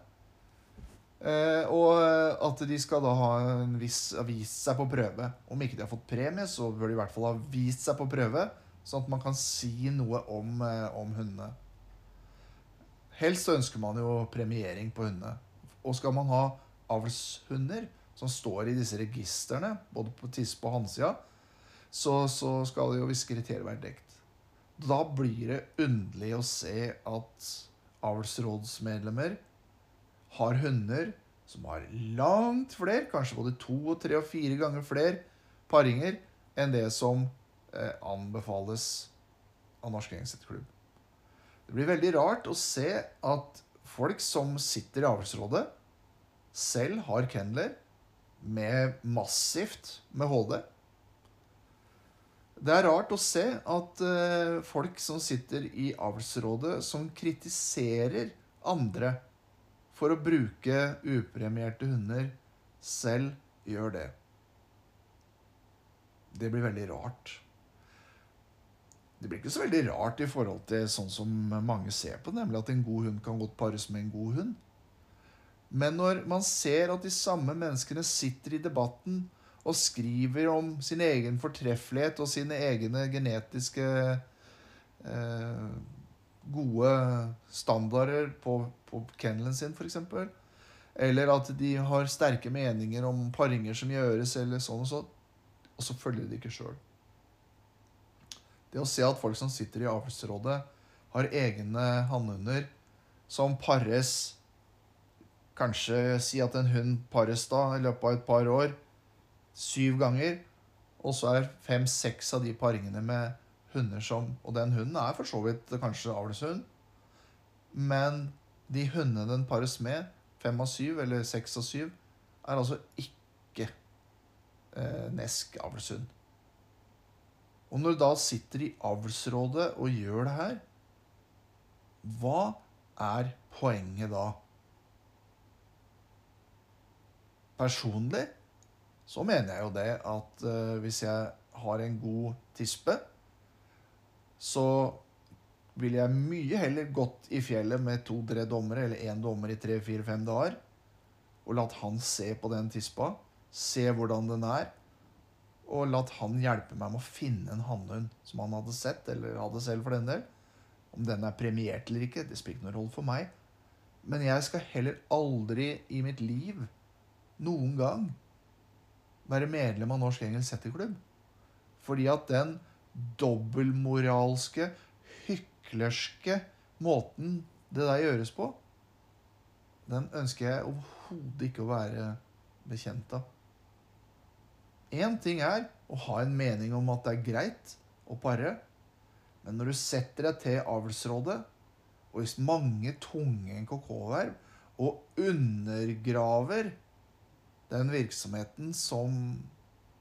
[1.23, 1.95] Eh, og
[2.43, 3.29] at de skal da ha
[3.63, 5.31] en viss, vist seg på prøve.
[5.49, 7.97] Om ikke de har fått premie, så bør de i hvert fall ha vist seg
[7.97, 8.45] på prøve,
[8.83, 11.49] sånn at man kan si noe om, eh, om hundene.
[13.19, 15.35] Helst ønsker man jo premiering på hundene.
[15.83, 16.43] Og skal man ha
[16.93, 17.85] avlshunder
[18.17, 21.13] som står i disse registrene, både på tispe og hannsida,
[21.93, 24.17] så, så skal jo visse kriterier være dekt.
[24.81, 27.49] Da blir det underlig å se at
[28.03, 29.37] avlsrådsmedlemmer
[30.37, 31.13] har hunder
[31.45, 31.85] som har
[32.17, 35.19] langt flere, kanskje både to og tre og fire ganger flere
[35.69, 36.17] paringer
[36.57, 37.27] enn det som
[37.73, 38.87] eh, anbefales
[39.83, 40.72] av Norsk Engelssetterklubb.
[41.73, 43.59] Det blir veldig rart å se at
[43.95, 45.63] folk som sitter i avlsrådet,
[46.53, 47.71] selv har kendler,
[48.45, 50.53] med massivt med HD.
[52.61, 58.29] Det er rart å se at eh, folk som sitter i avlsrådet, som kritiserer
[58.69, 59.15] andre
[59.97, 62.29] for å bruke upremierte hunder,
[62.77, 63.33] selv
[63.65, 64.09] gjør det.
[66.37, 67.39] Det blir veldig rart.
[69.23, 71.29] Det blir ikke så veldig rart i forhold til sånn som
[71.63, 74.49] mange ser på, nemlig at en god hund kan godt pares med en god hund.
[75.71, 79.23] Men når man ser at de samme menneskene sitter i debatten
[79.63, 85.65] og skriver om sin egen fortreffelighet og sine egne genetiske eh,
[86.51, 86.93] gode
[87.63, 88.59] standarder på,
[88.91, 89.97] på kennelen sin, f.eks.
[90.99, 95.07] Eller at de har sterke meninger om paringer som gjøres, eller sånn og sånn.
[95.73, 96.75] Og så følger de ikke sjøl.
[98.73, 100.61] Det å se at folk som sitter i avlsrådet,
[101.13, 102.65] har egne hannhunder
[103.29, 104.33] som pares
[105.53, 108.71] Kanskje si at en hund pares da i løpet av et par år
[109.53, 110.39] syv ganger,
[111.05, 113.35] og så er fem-seks av de paringene med
[113.75, 116.63] hunder som Og den hunden er for så vidt kanskje avlshund,
[117.73, 118.33] men
[118.73, 120.09] de hundene den pares med,
[120.41, 121.93] fem av syv eller seks av syv,
[122.43, 126.05] er altså ikke eh, nesk avlshund.
[127.73, 130.57] Og når du da sitter i avlsrådet og gjør det her,
[132.19, 132.41] hva
[133.01, 134.27] er poenget da?
[137.57, 138.27] Personlig
[139.09, 141.31] så mener jeg jo det at uh, hvis jeg
[141.63, 142.95] har en god tispe,
[144.37, 144.67] så
[145.79, 150.25] ville jeg mye heller gått i fjellet med to-tre dommere, eller én dommer i tre-fire-fem
[150.27, 150.57] dager,
[151.43, 153.13] og latt han se på den tispa,
[153.49, 154.69] se hvordan den er,
[155.67, 159.39] og latt han hjelpe meg med å finne en hannhund som han hadde sett, eller
[159.39, 160.23] hadde selv for den del.
[160.93, 163.31] Om den er premiert eller ikke, det spiller ingen rolle for meg.
[164.03, 166.59] Men jeg skal heller aldri i mitt liv
[167.43, 168.09] noen gang
[169.31, 170.97] være medlem av Norsk Engelsk Setterklubb.
[171.83, 172.57] Fordi at den
[173.19, 174.69] dobbeltmoralske,
[175.25, 176.41] hyklerske
[176.83, 177.41] måten
[177.73, 178.51] det der gjøres på,
[179.89, 182.09] den ønsker jeg overhodet ikke å være
[182.69, 183.25] bekjent av.
[184.93, 187.73] Én ting er å ha en mening om at det er greit
[188.05, 188.55] å pare,
[189.43, 191.39] men når du setter deg til avlsrådet,
[192.13, 194.35] og hvis mange tunge NKK-verv,
[194.83, 196.71] og undergraver
[197.73, 199.15] den virksomheten som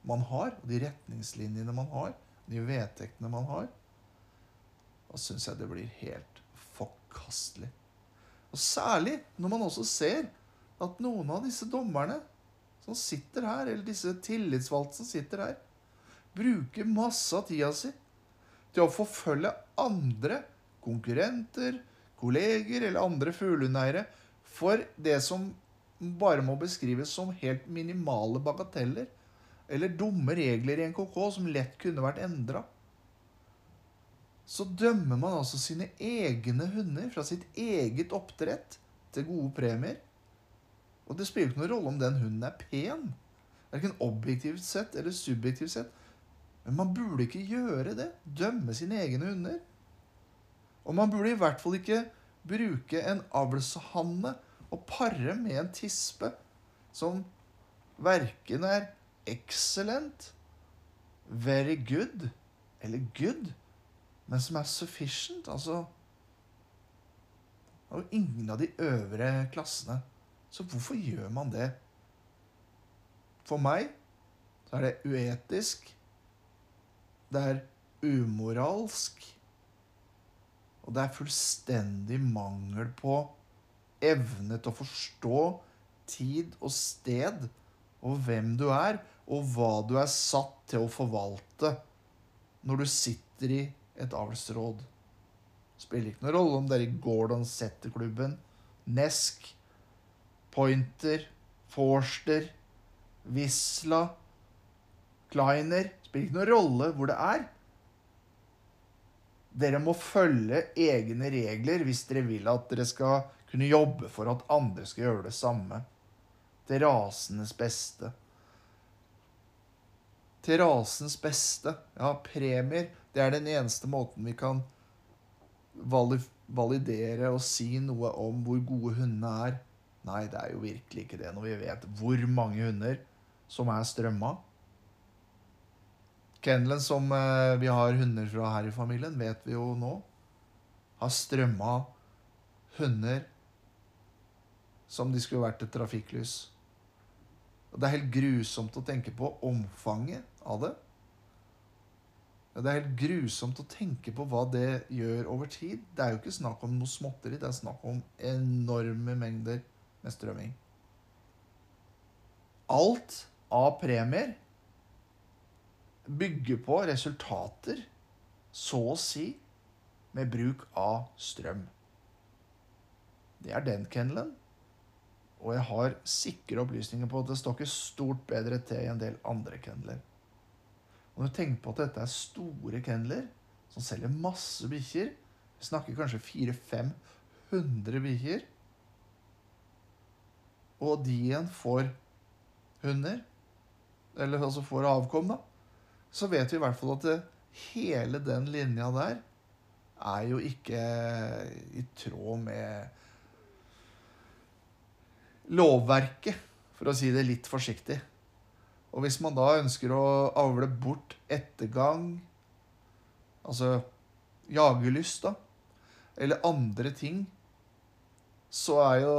[0.05, 2.13] man har, og de retningslinjene man har,
[2.49, 3.69] de vedtektene man har,
[5.09, 6.41] da syns jeg det blir helt
[6.75, 7.69] forkastelig.
[8.53, 10.27] Og særlig når man også ser
[10.83, 12.19] at noen av disse dommerne
[12.83, 15.55] som sitter her, eller disse tillitsvalgte som sitter her,
[16.35, 17.91] bruker masse av tida si
[18.73, 20.41] til å forfølge andre
[20.83, 21.77] konkurrenter,
[22.19, 24.05] kolleger eller andre fuglehundeiere
[24.53, 25.51] for det som
[26.19, 29.07] bare må beskrives som helt minimale bagateller
[29.73, 32.63] eller dumme regler i NKK som lett kunne vært endra.
[34.45, 38.77] Så dømmer man altså sine egne hunder fra sitt eget oppdrett
[39.15, 40.01] til gode premier.
[41.13, 43.11] Og det spiller ikke noen rolle om den hunden er pen.
[43.69, 45.91] Verken objektivt sett eller subjektivt sett.
[46.65, 48.07] Men man burde ikke gjøre det.
[48.25, 49.59] Dømme sine egne hunder.
[50.83, 52.01] Og man burde i hvert fall ikke
[52.49, 54.33] bruke en avlshanne
[54.73, 56.31] og pare med en tispe
[56.93, 57.21] som
[58.01, 58.89] verken er
[59.29, 60.33] excellent,
[61.29, 62.29] very good
[62.81, 63.53] eller good,
[64.27, 65.47] men som er sufficient.
[65.47, 65.85] Altså
[67.93, 70.01] Og ingen av de øvre klassene.
[70.53, 71.71] Så hvorfor gjør man det?
[73.47, 73.89] For meg
[74.69, 75.89] så er det uetisk
[77.33, 77.61] det er
[78.03, 79.23] umoralsk.
[80.83, 83.15] Og det er fullstendig mangel på
[84.03, 85.43] evne til å forstå
[86.11, 87.45] tid og sted
[88.03, 88.99] og hvem du er,
[89.31, 91.71] og hva du er satt til å forvalte
[92.67, 93.61] når du sitter i
[94.03, 94.81] et avlsråd.
[95.79, 98.35] Spiller ikke noen rolle om er i Gordon Setter-klubben,
[98.91, 99.47] Nesk,
[100.53, 101.25] Pointer,
[101.73, 102.45] Forster,
[103.33, 104.07] Wisla,
[105.33, 107.45] Kleiner spiller ikke noen rolle hvor det er.
[109.63, 114.45] Dere må følge egne regler hvis dere vil at dere skal kunne jobbe for at
[114.53, 115.81] andre skal gjøre det samme.
[116.69, 118.13] Til rasenes beste.
[120.43, 121.75] Til rasens beste.
[121.97, 122.89] Ja, premier.
[123.13, 124.63] Det er den eneste måten vi kan
[126.53, 129.59] validere og si noe om hvor gode hundene er.
[130.03, 132.97] Nei, det er jo virkelig ikke det når vi vet hvor mange hunder
[133.47, 134.33] som er strømma.
[136.43, 139.93] Kennelen som eh, vi har hunder fra her i familien, vet vi jo nå,
[140.99, 141.77] har strømma
[142.77, 143.23] hunder
[144.91, 146.33] som de skulle vært et trafikklys.
[147.73, 150.73] Og Det er helt grusomt å tenke på omfanget av det.
[152.53, 155.81] Det er helt grusomt å tenke på hva det gjør over tid.
[155.95, 159.63] Det er jo ikke snakk om noe småtteri, det er snakk om enorme mengder
[160.03, 160.53] med strømming.
[162.73, 163.17] Alt
[163.53, 164.33] av premier
[166.05, 167.83] bygger på resultater,
[168.51, 169.31] så å si,
[170.13, 171.63] med bruk av strøm.
[173.43, 174.33] Det er den kennelen.
[175.43, 179.01] Og jeg har sikre opplysninger på at det står ikke stort bedre til i en
[179.01, 179.99] del andre kenneler.
[181.13, 183.25] Og når du tenker på at dette er store kenneler
[183.73, 188.41] som selger masse bikkjer Vi snakker kanskje 400-500 bikkjer.
[190.83, 191.87] Og de igjen får
[192.83, 193.21] hunder.
[194.19, 195.39] Eller altså får avkom, da
[196.13, 197.19] så vet vi i hvert fall at det,
[197.73, 199.15] hele den linja der
[200.13, 200.81] er jo ikke
[201.77, 202.99] i tråd med
[205.53, 206.37] lovverket,
[206.77, 207.97] for å si det litt forsiktig.
[208.93, 212.17] Og hvis man da ønsker å avle bort ettergang,
[213.45, 213.77] altså
[214.53, 215.33] jagelyst, da,
[216.17, 217.23] eller andre ting,
[218.53, 219.15] så er jo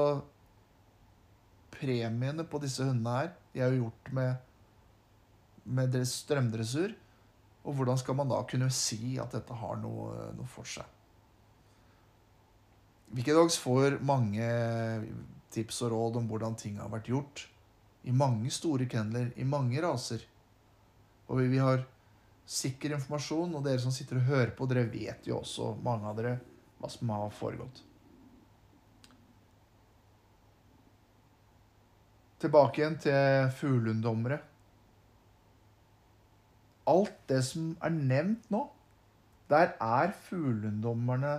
[1.75, 4.35] premiene på disse hundene her De er jo gjort med
[5.65, 6.93] med deres strømdressur.
[7.65, 10.85] Og hvordan skal man da kunne si at dette har noe, noe for seg?
[13.15, 14.45] Wikidogs får mange
[15.55, 17.47] tips og råd om hvordan ting har vært gjort.
[18.05, 20.25] I mange store kenneler, i mange raser.
[21.31, 21.87] Og vi har
[22.45, 26.19] sikker informasjon, og dere som sitter og hører på, dere vet jo også, mange av
[26.19, 26.35] dere,
[26.77, 27.81] hva som har foregått.
[32.43, 34.41] Tilbake igjen til fuglehunddommere.
[36.91, 38.65] Alt det som er nevnt nå,
[39.49, 41.39] der er fuglehunddommerne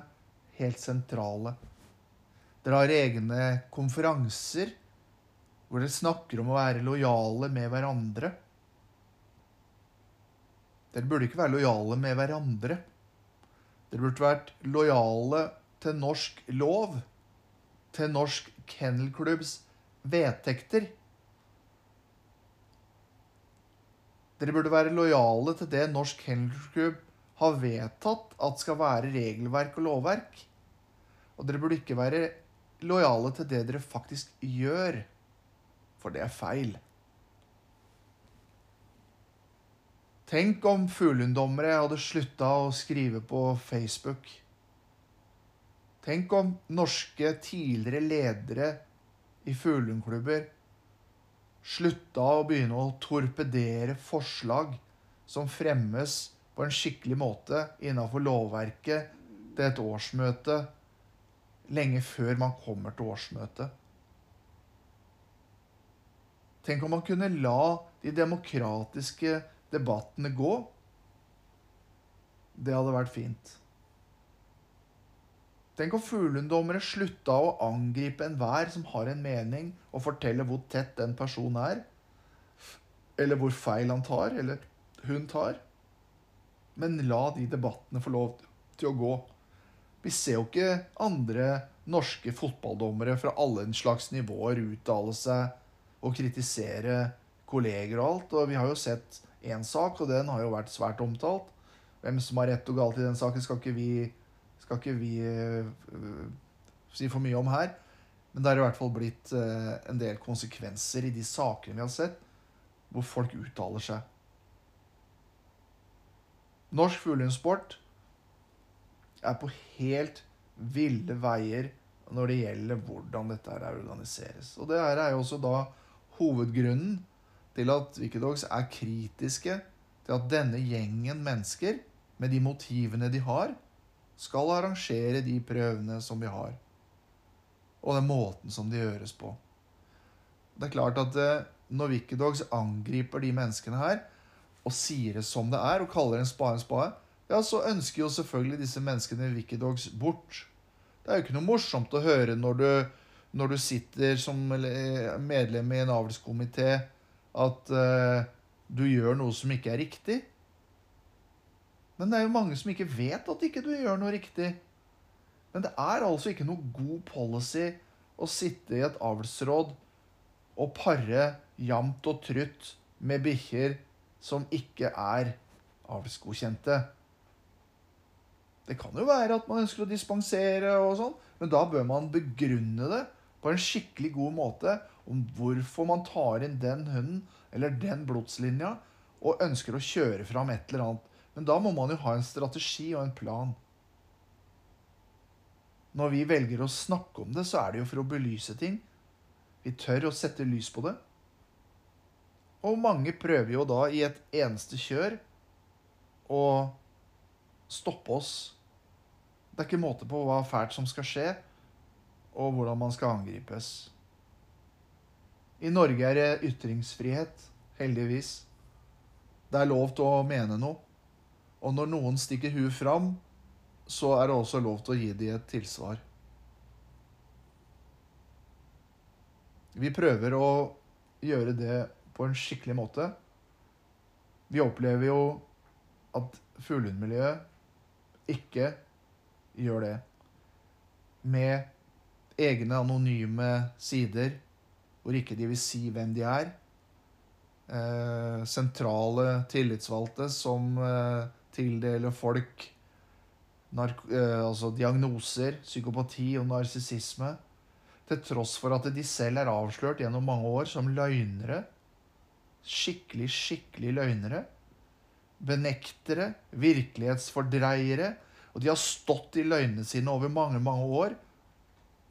[0.59, 1.55] helt sentrale.
[2.65, 3.41] Dere har egne
[3.73, 4.71] konferanser
[5.67, 8.31] hvor dere snakker om å være lojale med hverandre.
[10.95, 12.77] Dere burde ikke være lojale med hverandre.
[13.91, 15.43] Dere burde vært lojale
[15.83, 16.95] til norsk lov,
[17.95, 19.59] til Norsk Kennelklubbs
[20.11, 20.87] vedtekter.
[24.39, 27.01] Dere burde være lojale til det Norsk Kennelklubb
[27.39, 30.39] har vedtatt at skal være regelverk og lovverk.
[31.35, 32.23] Og dere burde ikke være
[32.85, 35.01] lojale til det dere faktisk gjør,
[35.99, 36.75] for det er feil.
[40.25, 44.25] Tenk om fuglehunddommere hadde slutta å skrive på Facebook.
[46.05, 48.69] Tenk om norske tidligere ledere
[49.45, 50.45] i fuglehundklubber
[51.65, 54.75] slutta å begynne å torpedere forslag
[55.29, 56.17] som fremmes
[56.55, 59.15] på en skikkelig måte innafor lovverket
[59.55, 60.59] til et årsmøte
[61.75, 63.81] lenge før man kommer til årsmøtet.
[66.65, 69.39] Tenk om man kunne la de demokratiske
[69.73, 70.55] debattene gå.
[72.55, 73.53] Det hadde vært fint.
[75.75, 80.93] Tenk om fugleungdommere slutta å angripe enhver som har en mening, og fortelle hvor tett
[80.99, 81.83] den personen er,
[83.19, 84.63] eller hvor feil han tar, eller
[85.07, 85.59] hun tar.
[86.79, 88.39] Men la de debattene få lov
[88.79, 89.13] til å gå.
[90.03, 91.49] Vi ser jo ikke andre
[91.91, 96.97] norske fotballdommere fra alle slags nivåer uttale seg og kritisere
[97.49, 98.35] kolleger og alt.
[98.35, 101.47] Og vi har jo sett én sak, og den har jo vært svært omtalt.
[102.03, 103.89] Hvem som har rett og galt i den saken, skal ikke vi,
[104.65, 106.25] skal ikke vi uh,
[106.95, 107.71] si for mye om her.
[108.33, 111.85] Men det har i hvert fall blitt uh, en del konsekvenser i de sakene vi
[111.85, 112.19] har sett,
[112.91, 114.11] hvor folk uttaler seg.
[116.75, 117.77] Norsk fuglehundsport
[119.23, 119.47] er på
[119.77, 120.23] helt
[120.55, 121.69] ville veier
[122.13, 124.53] når det gjelder hvordan dette her organiseres.
[124.59, 125.55] Og det her er jo også da
[126.19, 126.99] hovedgrunnen
[127.55, 129.59] til at Wikidogs er kritiske
[130.05, 131.79] til at denne gjengen mennesker,
[132.17, 133.49] med de motivene de har,
[134.17, 136.53] skal arrangere de prøvene som vi har.
[137.83, 139.33] Og den måten som de gjøres på.
[140.55, 144.03] Det er klart at eh, når Wikidogs angriper de menneskene her,
[144.65, 146.91] og sier det som det er, og kaller en spade en spade,
[147.29, 150.45] ja, så ønsker jo selvfølgelig disse menneskene Wikidogs bort.
[151.03, 152.69] Det er jo ikke noe morsomt å høre når du,
[153.37, 156.69] når du sitter som medlem i en avlskomité
[157.35, 158.25] at uh,
[158.67, 160.19] du gjør noe som ikke er riktig.
[161.95, 164.51] Men det er jo mange som ikke vet at ikke du gjør noe riktig.
[165.53, 167.69] Men det er altså ikke noe god policy
[168.19, 169.71] å sitte i et avlsråd
[170.55, 171.29] og pare
[171.59, 172.73] jevnt og trutt
[173.05, 173.77] med bikkjer
[174.23, 175.33] som ikke er
[175.91, 176.79] avlsgodkjente.
[178.65, 182.09] Det kan jo være at man ønsker å dispensere, og sånn, men da bør man
[182.11, 183.03] begrunne det
[183.43, 184.77] på en skikkelig god måte
[185.11, 187.19] om hvorfor man tar inn den hunden
[187.53, 188.71] eller den blodslinja
[189.25, 191.11] og ønsker å kjøre fram et eller annet.
[191.35, 193.51] Men da må man jo ha en strategi og en plan.
[195.95, 198.79] Når vi velger å snakke om det, så er det jo for å belyse ting.
[199.63, 200.95] Vi tør å sette lys på det.
[202.65, 205.17] Og mange prøver jo da i et eneste kjør
[206.31, 206.43] å
[207.71, 208.31] stoppe oss.
[209.51, 211.27] Det er ikke måte på hva fælt som skal skje,
[212.35, 213.89] og hvordan man skal angripes.
[215.63, 217.45] I Norge er det ytringsfrihet,
[217.79, 218.33] heldigvis.
[219.51, 220.84] Det er lov til å mene noe.
[221.65, 223.15] Og når noen stikker huet fram,
[223.89, 225.97] så er det også lov til å gi dem et tilsvar.
[229.75, 230.47] Vi prøver å
[231.25, 231.79] gjøre det
[232.15, 233.09] på en skikkelig måte.
[234.47, 235.21] Vi opplever jo
[236.15, 238.71] at fuglehundmiljøet ikke
[239.59, 239.95] gjør det.
[241.25, 243.49] Med egne anonyme
[243.81, 244.37] sider
[245.03, 246.53] hvor ikke de vil si hvem de er.
[247.65, 252.65] Eh, sentrale tillitsvalgte som eh, tildeler folk
[253.75, 257.33] eh, altså diagnoser, psykopati og narsissisme.
[258.05, 261.63] Til tross for at de selv er avslørt gjennom mange år som løgnere.
[262.65, 264.43] Skikkelig, skikkelig løgnere.
[265.45, 268.13] Benektere, virkelighetsfordreiere.
[268.53, 271.17] Og de har stått i løgnene sine over mange, mange år.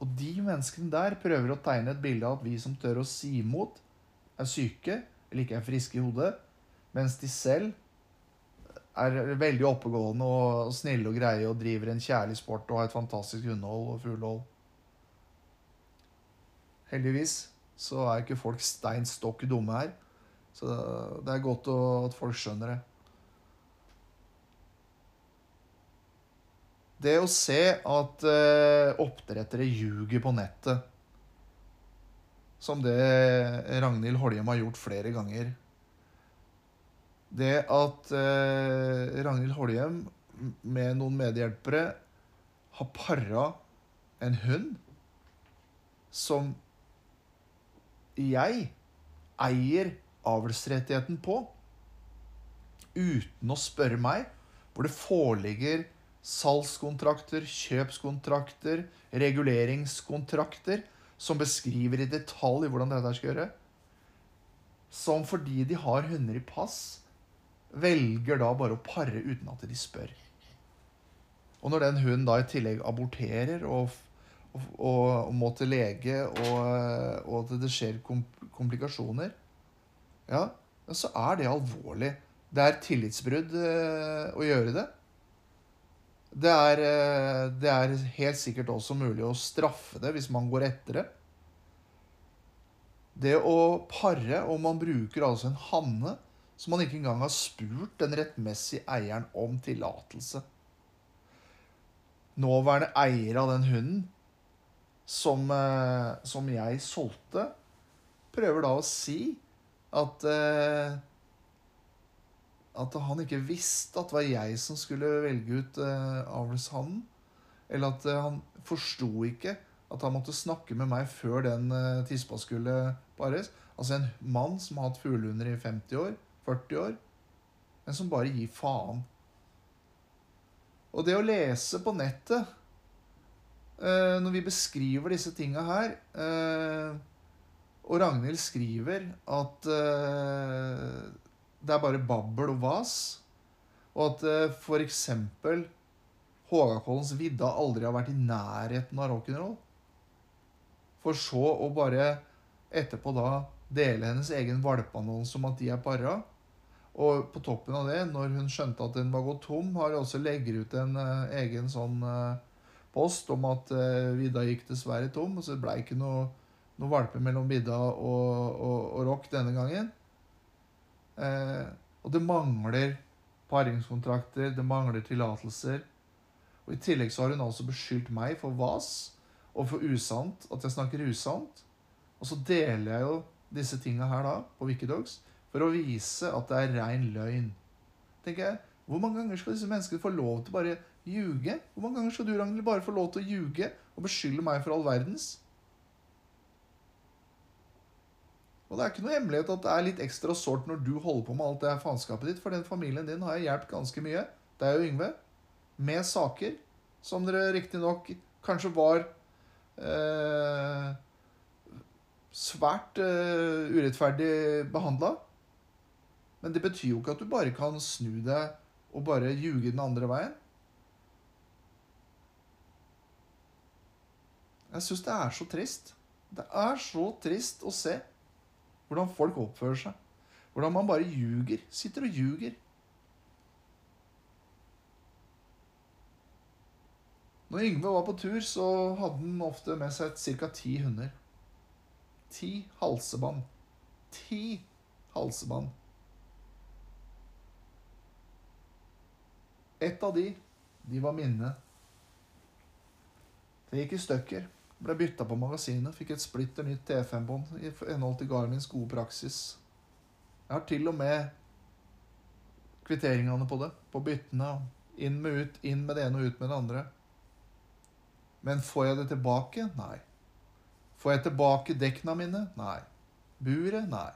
[0.02, 3.08] Og de menneskene der prøver å tegne et bilde av at vi som tør å
[3.08, 3.78] si imot,
[4.34, 4.98] er syke
[5.30, 6.34] eller ikke er friske i hodet,
[6.94, 7.72] mens de selv
[8.94, 12.94] er veldig oppegående og snille og greie og driver en kjærlig sport og har et
[12.94, 14.40] fantastisk hundehold og fuglehold.
[16.92, 17.34] Heldigvis
[17.76, 19.94] så er ikke folk stein stokk dumme her.
[20.54, 20.70] Så
[21.26, 22.80] det er godt at folk skjønner det.
[27.04, 30.86] Det å se at uh, oppdrettere ljuger på nettet,
[32.62, 32.94] som det
[33.82, 35.50] Ragnhild Holjem har gjort flere ganger
[37.34, 39.98] Det at eh, Ragnhild Holhjem
[40.62, 41.84] med noen medhjelpere
[42.78, 43.48] har para
[44.24, 44.70] en hund
[46.14, 46.52] som
[48.14, 48.68] jeg
[49.42, 49.90] eier
[50.24, 51.40] avlsrettigheten på,
[52.94, 54.28] uten å spørre meg,
[54.74, 55.84] hvor det foreligger
[56.24, 60.84] salgskontrakter, kjøpskontrakter, reguleringskontrakter
[61.20, 63.48] som beskriver i detalj hvordan dette skal gjøre.
[64.94, 67.03] Som fordi de har hunder i pass,
[67.80, 70.10] velger da bare å pare uten at de spør.
[71.64, 73.94] Og når den hunden da i tillegg aborterer og,
[74.52, 76.58] og, og må til lege, og,
[77.24, 79.32] og at det skjer komplikasjoner,
[80.28, 80.44] ja,
[80.92, 82.12] så er det alvorlig.
[82.54, 84.84] Det er tillitsbrudd eh, å gjøre det.
[86.44, 90.68] Det er, eh, det er, helt sikkert også mulig å straffe det hvis man går
[90.68, 91.06] etter det.
[93.24, 96.16] Det å pare, og man bruker altså en hanne
[96.56, 100.42] som han ikke engang har spurt den rettmessige eieren om tillatelse.
[102.40, 104.04] Nåværende eier av den hunden
[105.06, 107.48] som, eh, som jeg solgte,
[108.34, 109.34] prøver da å si
[109.94, 110.94] at eh,
[112.74, 117.04] at han ikke visste at det var jeg som skulle velge ut uh, avlshannen.
[117.70, 119.52] Eller at han forsto ikke
[119.94, 121.70] at han måtte snakke med meg før den
[122.08, 123.52] tispa skulle pares.
[123.78, 126.94] Altså en mann som har hatt fuglehunder i 50 år, 40 år,
[127.84, 129.02] men som bare gir faen.
[130.94, 132.44] Og det å lese på nettet
[133.82, 135.96] uh, når vi beskriver disse tinga her
[137.82, 139.66] Og Ragnhild skriver at
[141.64, 142.94] det er bare babbel og vas.
[143.94, 145.00] Og at eh, f.eks.
[146.50, 149.54] Hågakollens vidda aldri har vært i nærheten av rock'n'roll.
[151.04, 152.10] For så å bare
[152.74, 156.18] etterpå da dele hennes egen valpeannonse om at de er para.
[156.94, 160.04] Og på toppen av det, når hun skjønte at den var gått tom, har hun
[160.04, 162.36] også legger ut en uh, egen sånn uh,
[162.94, 165.40] post om at uh, vidda gikk dessverre tom.
[165.40, 166.28] Og så blei ikke noe,
[166.78, 169.90] noe valper mellom vidda og, og, og rock denne gangen.
[171.18, 171.66] Uh,
[172.06, 172.94] og det mangler
[173.50, 175.82] paringskontrakter, det mangler tillatelser.
[176.64, 178.88] Og I tillegg så har hun altså beskyldt meg for vas
[179.54, 181.62] og for usant, at jeg snakker usant.
[182.20, 183.22] Og så deler jeg jo
[183.54, 185.18] disse tinga her da på Wikidogs
[185.54, 187.52] for å vise at det er rein løgn.
[188.24, 190.72] tenker jeg, Hvor mange ganger skal disse menneskene få lov til å bare
[191.06, 191.54] ljuge?
[191.72, 194.64] Hvor mange ganger skal du Ragnhild, bare få lov til å ljuge og beskylde meg
[194.64, 195.28] for all verdens?
[198.68, 201.26] Og det er ikke noe hemmelighet at det er litt ekstra sårt når du holder
[201.28, 204.02] på med alt det her faenskapet ditt, for den familien din har jeg hjulpet ganske
[204.02, 204.24] mye,
[204.58, 205.10] det er jo Yngve,
[205.76, 206.56] med saker
[207.04, 208.10] som dere riktignok
[208.44, 209.04] kanskje var
[209.78, 210.88] eh,
[212.34, 214.32] svært eh, urettferdig
[214.74, 215.14] behandla.
[216.44, 218.50] Men det betyr jo ikke at du bare kan snu deg
[218.92, 220.32] og bare ljuge den andre veien.
[224.74, 225.94] Jeg syns det er så trist.
[226.36, 227.94] Det er så trist å se.
[228.90, 230.02] Hvordan folk oppfører seg.
[230.52, 231.62] Hvordan man bare ljuger.
[231.72, 232.52] Sitter og ljuger.
[237.54, 238.66] Når Yngve var på tur, så
[238.98, 240.50] hadde han ofte med seg ca.
[240.52, 241.08] ti hunder.
[242.34, 243.40] Ti halsebånd.
[244.12, 244.42] Ti
[245.16, 245.72] halsebånd.
[249.84, 250.30] Ett av de,
[250.88, 251.52] de var minne.
[253.70, 254.46] Det gikk i stykker.
[254.84, 259.38] Ble bytta på magasinet, fikk et splitter nytt T5-bånd i henhold til Garmins gode praksis.
[260.44, 261.30] Jeg har til og med
[262.84, 264.50] kvitteringene på det, på byttene.
[265.04, 266.84] Inn med ut, inn med det ene og ut med det andre.
[268.46, 269.68] Men får jeg det tilbake?
[269.78, 269.96] Nei.
[271.00, 272.44] Får jeg tilbake dekkene mine?
[272.60, 272.78] Nei.
[273.42, 273.88] Buret?
[273.90, 274.12] Nei.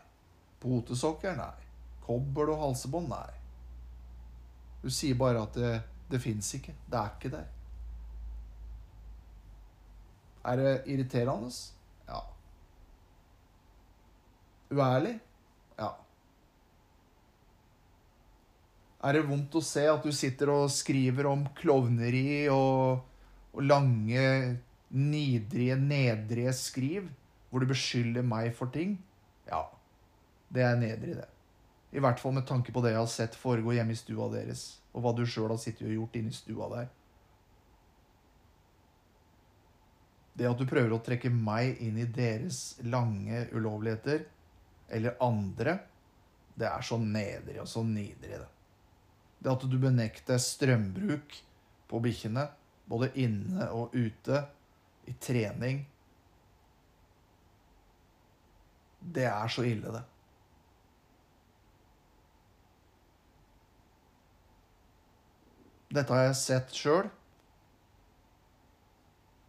[0.61, 1.35] Potesokker?
[1.39, 1.67] Nei.
[2.05, 3.09] Kobbel og halsebånd?
[3.11, 3.38] Nei.
[4.83, 5.73] Du sier bare at det,
[6.11, 6.75] det fins ikke.
[6.87, 7.47] Det er ikke der.
[10.49, 11.51] Er det irriterende?
[12.09, 12.21] Ja.
[14.71, 15.19] Uærlig?
[15.79, 15.91] Ja.
[19.05, 23.03] Er det vondt å se at du sitter og skriver om klovneri og,
[23.53, 24.25] og lange,
[24.89, 27.11] nidrige, nedrige skriv
[27.49, 28.97] hvor du beskylder meg for ting?
[29.49, 29.63] Ja,
[30.53, 31.29] det er nedrig, det.
[31.91, 34.65] I hvert fall med tanke på det jeg har sett foregå hjemme i stua deres,
[34.93, 36.91] og hva du sjøl har sittet og gjort inne i stua der.
[40.39, 44.27] Det at du prøver å trekke meg inn i deres lange ulovligheter,
[44.95, 45.79] eller andre,
[46.59, 48.47] det er så nedrig og så nidrig, det.
[49.39, 51.35] Det at du benekter strømbruk
[51.89, 52.49] på bikkjene,
[52.89, 54.45] både inne og ute,
[55.09, 55.87] i trening
[59.01, 60.03] Det er så ille, det.
[65.89, 67.09] Dette har jeg sett sjøl.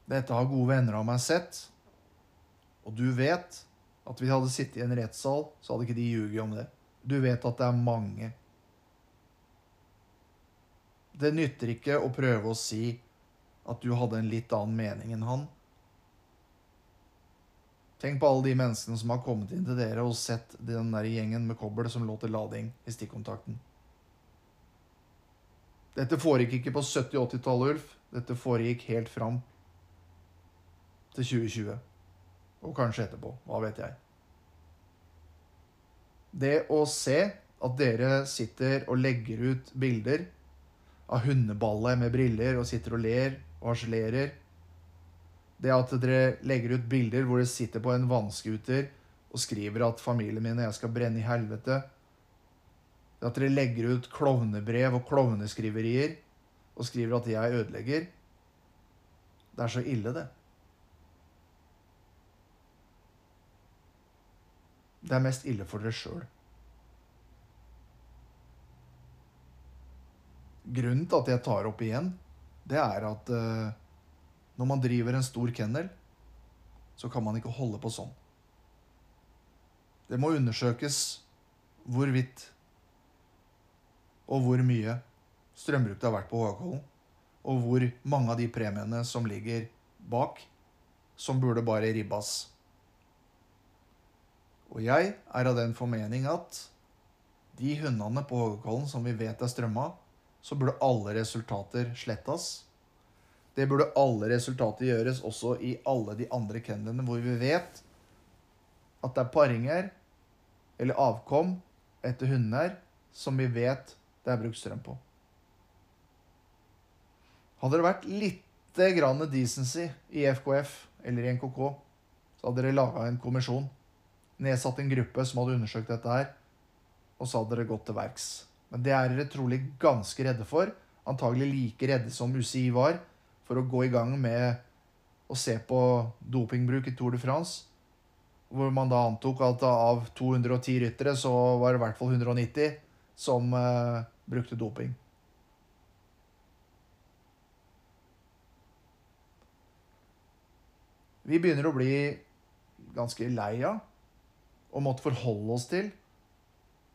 [0.09, 1.65] Dette har gode venner av meg sett.
[2.87, 3.59] Og du vet
[4.09, 6.65] at hvis vi hadde sittet i en rettssal, så hadde ikke de ljuget om det.
[7.03, 8.31] Du vet at det er mange.
[11.19, 12.95] Det nytter ikke å prøve å si
[13.69, 15.45] at du hadde en litt annen mening enn han.
[17.99, 21.05] Tenk på alle de menneskene som har kommet inn til dere og sett den der
[21.09, 23.59] gjengen med kobbel som lå til lading i stikkontakten.
[25.99, 27.95] Dette foregikk ikke på 70-80-tallet, Ulf.
[28.15, 29.41] Dette foregikk helt fram
[31.15, 31.75] til 2020.
[32.63, 33.33] Og kanskje etterpå.
[33.49, 33.97] Hva vet jeg.
[36.39, 37.19] Det å se
[37.59, 40.23] at dere sitter og legger ut bilder
[41.09, 44.35] av hundeballet med briller og sitter og ler og harselerer
[45.59, 48.85] Det at dere legger ut bilder hvor dere sitter på en vannscooter
[49.29, 51.81] og skriver at familien min og jeg skal brenne i helvete
[53.19, 56.15] at dere legger ut klovnebrev og klovneskriverier
[56.79, 58.07] og skriver at jeg ødelegger
[59.55, 60.27] Det er så ille, det.
[65.03, 66.21] Det er mest ille for dere sjøl.
[70.69, 72.13] Grunnen til at jeg tar opp igjen,
[72.69, 73.67] det er at uh,
[74.55, 75.89] når man driver en stor kennel,
[76.95, 78.11] så kan man ikke holde på sånn.
[80.07, 80.99] Det må undersøkes
[81.89, 82.45] hvorvidt
[84.29, 84.99] og hvor mye
[85.57, 86.81] strømbruk det har vært på Hågakollen,
[87.49, 89.65] og hvor mange av de premiene som ligger
[90.11, 90.39] bak,
[91.19, 92.49] som burde bare ribbas.
[94.69, 96.61] Og jeg er av den formening at
[97.59, 99.89] de hundene på Hågakollen som vi vet er strømma,
[100.41, 102.63] så burde alle resultater slettes.
[103.57, 107.81] Det burde alle resultater gjøres også i alle de andre kennelene hvor vi vet
[109.03, 109.89] at det er paringer
[110.79, 111.57] eller avkom
[112.05, 112.77] etter hunder
[113.15, 113.97] som vi vet
[114.29, 114.93] det er brukt strøm på.
[117.59, 118.45] Hadde det vært litt
[118.95, 120.75] grann decency i FKF
[121.09, 121.57] eller i NKK,
[122.39, 123.65] så hadde dere laga en kommisjon,
[124.39, 126.29] nedsatt en gruppe som hadde undersøkt dette her,
[127.19, 128.27] og så hadde dere gått til verks.
[128.69, 130.69] Men det er dere trolig ganske redde for.
[131.09, 133.01] Antagelig like redde som UCI var
[133.47, 134.61] for å gå i gang med
[135.29, 135.81] å se på
[136.21, 137.65] dopingbruk i Tour de France.
[138.53, 142.77] Hvor man da antok at av 210 ryttere så var det i hvert fall 190
[143.19, 144.93] som eh, brukte doping.
[151.29, 151.93] Vi begynner å bli
[152.95, 153.83] ganske lei av
[154.73, 155.91] å måtte forholde oss til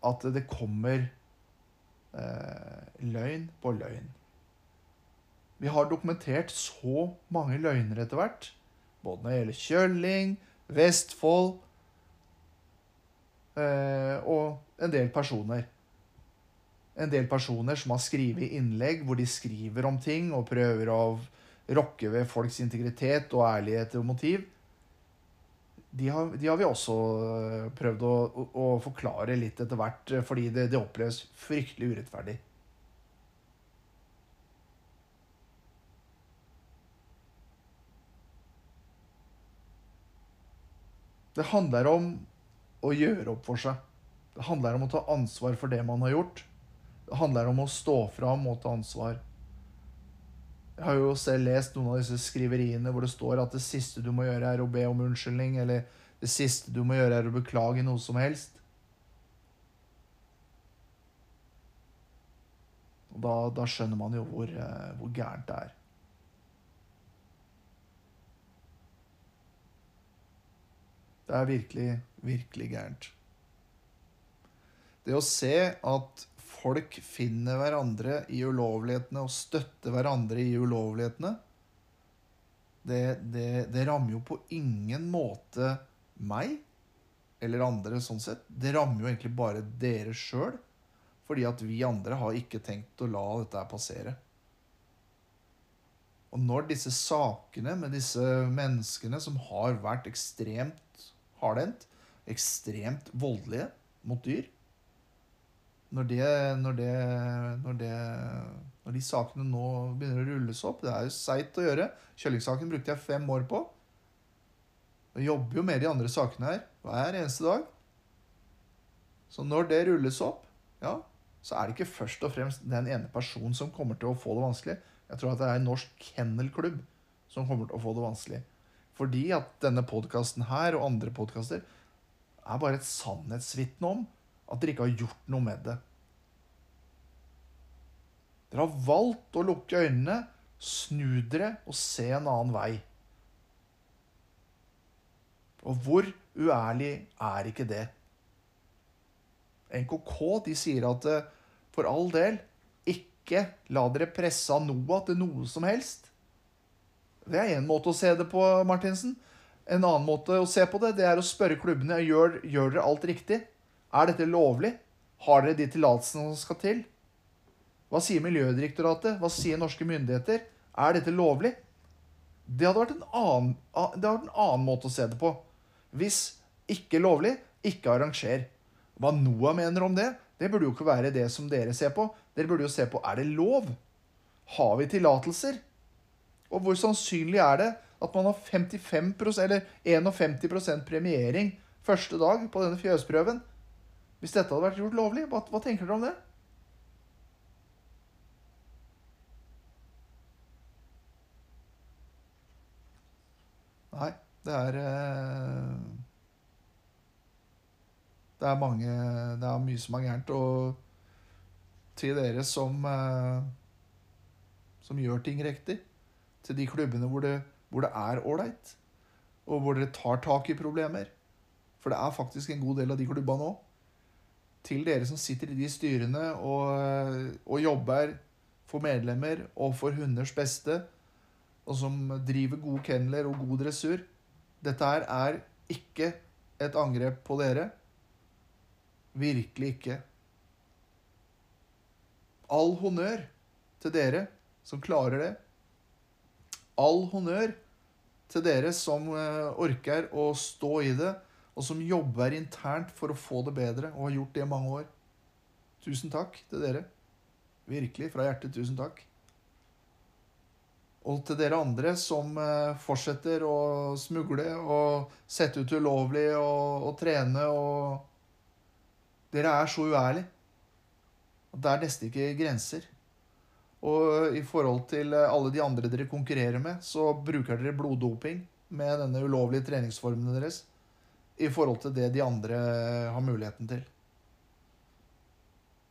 [0.04, 1.06] at det kommer
[2.14, 2.82] eh,
[3.14, 4.10] løgn på løgn.
[5.62, 8.50] Vi har dokumentert så mange løgner etter hvert.
[9.04, 10.34] Både når det gjelder Kjølling,
[10.74, 11.54] Vestfold
[13.60, 15.68] eh, og en del personer.
[16.94, 21.00] En del personer som har skrevet innlegg hvor de skriver om ting og prøver å
[21.74, 24.44] rokke ved folks integritet og ærlighet og motiv
[25.96, 28.14] de har, de har, vi også eh, prøvd å,
[28.50, 32.34] å, forklare litt etter hvert, eh, fordi det, det oppleves fryktelig urettferdig.
[41.34, 42.10] Det handler om
[42.86, 43.78] å gjøre opp for seg.
[44.34, 46.42] Det handler om å ta ansvar for det man har gjort.
[47.04, 49.18] Det handler om å stå fram og ta ansvar.
[50.74, 54.02] Jeg har jo selv lest noen av disse skriveriene hvor det står at det siste
[54.02, 55.84] du må gjøre, er å be om unnskyldning, eller
[56.20, 58.56] det siste du må gjøre, er å beklage noe som helst.
[63.14, 65.74] Og da, da skjønner man jo hvor, eh, hvor gærent det er.
[71.24, 71.90] Det er virkelig,
[72.26, 73.12] virkelig gærent.
[75.04, 76.26] Det å se at
[76.64, 81.34] folk finner hverandre i ulovlighetene og støtter hverandre i ulovlighetene,
[82.84, 83.02] det,
[83.32, 85.74] det, det, rammer jo på ingen måte
[86.20, 86.58] meg
[87.44, 88.44] eller andre sånn sett.
[88.48, 90.56] Det rammer jo egentlig bare dere sjøl,
[91.28, 94.16] fordi at vi andre har ikke tenkt å la dette passere.
[96.34, 101.04] Og når disse sakene med disse menneskene som har vært ekstremt
[101.40, 101.86] hardhendt,
[102.28, 103.68] ekstremt voldelige
[104.08, 104.48] mot dyr,
[105.94, 106.26] når, det,
[106.58, 106.92] når, det,
[107.62, 107.94] når, det,
[108.84, 109.66] når de sakene nå
[109.98, 111.88] begynner å rulles opp Det er jo seigt å gjøre.
[112.18, 113.60] Kjøllingssaken brukte jeg fem år på.
[115.14, 117.68] Jeg jobber jo med de andre sakene her hver eneste dag.
[119.30, 120.42] Så når det rulles opp,
[120.82, 120.96] ja,
[121.44, 124.34] så er det ikke først og fremst den ene personen som kommer til å få
[124.34, 124.76] det vanskelig.
[125.10, 126.82] Jeg tror at det er en norsk kennelklubb
[127.30, 128.42] som kommer til å få det vanskelig.
[128.98, 131.62] Fordi at denne podkasten her og andre podkaster
[132.44, 134.04] er bare et sannhetsvitne om
[134.50, 135.76] at dere ikke har gjort noe med det.
[138.52, 140.20] Dere har valgt å lukke øynene,
[140.62, 142.72] snu dere og se en annen vei.
[145.64, 147.84] Og hvor uærlig er ikke det?
[149.74, 150.16] NKK
[150.46, 151.24] de sier at eh,
[151.74, 152.38] for all del,
[152.86, 156.10] ikke la dere presse av NOAH til noe som helst.
[157.24, 159.16] Det er én måte å se det på, Martinsen.
[159.64, 162.84] En annen måte å se på det, det er å spørre klubbene gjør, gjør dere
[162.84, 163.40] alt riktig.
[163.94, 164.72] Er dette lovlig?
[165.24, 166.80] Har dere de tillatelsene som skal til?
[167.92, 169.20] Hva sier Miljødirektoratet?
[169.20, 170.42] Hva sier norske myndigheter?
[170.74, 171.52] Er dette lovlig?
[172.44, 173.52] Det hadde vært en annen,
[173.94, 175.30] det hadde vært en annen måte å se det på.
[175.94, 176.18] Hvis
[176.70, 178.48] ikke lovlig, ikke arranger.
[178.98, 180.10] Hva NOAH mener om det,
[180.42, 182.08] det burde jo ikke være det som dere ser på.
[182.34, 183.70] Dere burde jo se på er det lov.
[184.58, 185.62] Har vi tillatelser?
[186.50, 187.70] Og hvor sannsynlig er det
[188.04, 191.54] at man har 55% eller 51% premiering
[191.86, 193.40] første dag på denne fjøsprøven?
[194.24, 196.12] Hvis dette hadde vært gjort lovlig, hva, hva tenker dere om det?
[203.92, 204.08] Nei,
[204.48, 205.74] det er eh,
[208.40, 208.94] Det er mange
[209.42, 210.32] Det er mye som er gærent.
[210.32, 210.72] Og
[212.00, 213.44] til dere som eh,
[214.88, 215.78] som gjør ting riktig,
[216.44, 217.36] til de klubbene hvor det,
[217.68, 218.74] hvor det er ålreit,
[219.44, 221.12] og hvor dere tar tak i problemer.
[221.84, 223.60] For det er faktisk en god del av de klubbene òg.
[224.64, 226.70] Til dere som sitter i de styrene og,
[227.44, 228.14] og jobber
[228.70, 230.80] for medlemmer og for hunders beste,
[231.64, 234.00] og som driver gode kenneler og god dressur.
[234.64, 235.38] Dette her er
[235.72, 236.10] ikke
[236.60, 237.68] et angrep på dere.
[239.14, 239.98] Virkelig ikke.
[242.52, 243.24] All honnør
[243.82, 244.26] til dere
[244.64, 245.32] som klarer det.
[246.80, 247.54] All honnør
[248.32, 251.12] til dere som eh, orker å stå i det,
[251.54, 254.76] og som jobber internt for å få det bedre, og har gjort det i mange
[254.80, 254.86] år.
[255.84, 256.84] Tusen takk til dere.
[257.70, 258.98] Virkelig, fra hjertet, tusen takk.
[261.04, 266.98] Og til dere andre som eh, fortsetter å smugle og sette ut ulovlig og, og
[267.00, 268.10] trene og
[269.34, 270.28] Dere er så uærlige.
[271.58, 272.84] Det er nesten ikke grenser.
[273.82, 278.44] Og i forhold til eh, alle de andre dere konkurrerer med, så bruker dere bloddoping
[278.74, 280.62] med denne ulovlige treningsformen deres
[281.36, 282.58] i forhold til det de andre
[283.10, 283.82] har muligheten til.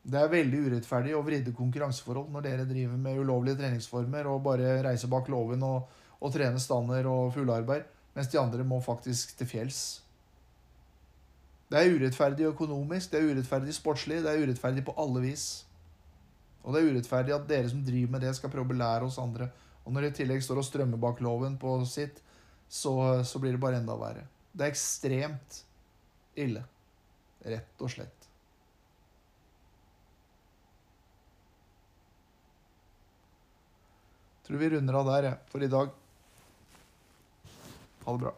[0.04, 4.82] Det er veldig urettferdig å vridde konkurranseforhold når dere driver med ulovlige treningsformer og bare
[4.84, 5.86] reiser bak låven og,
[6.20, 7.86] og trener stander og fuglearbeid,
[8.16, 9.84] mens de andre må faktisk til fjells.
[11.72, 15.48] Det er urettferdig økonomisk, det er urettferdig sportslig, det er urettferdig på alle vis.
[16.64, 19.20] Og det er urettferdig at dere som driver med det, skal prøve å lære oss
[19.24, 19.50] andre.
[19.84, 22.20] Og når det i tillegg står og strømmer bak loven på sitt,
[22.68, 24.28] så, så blir det bare enda verre.
[24.54, 25.64] Det er ekstremt
[26.38, 26.62] ille.
[27.44, 28.30] Rett og slett.
[34.44, 35.92] Tror vi runder av der, jeg, for i dag.
[38.04, 38.34] Ha det bra.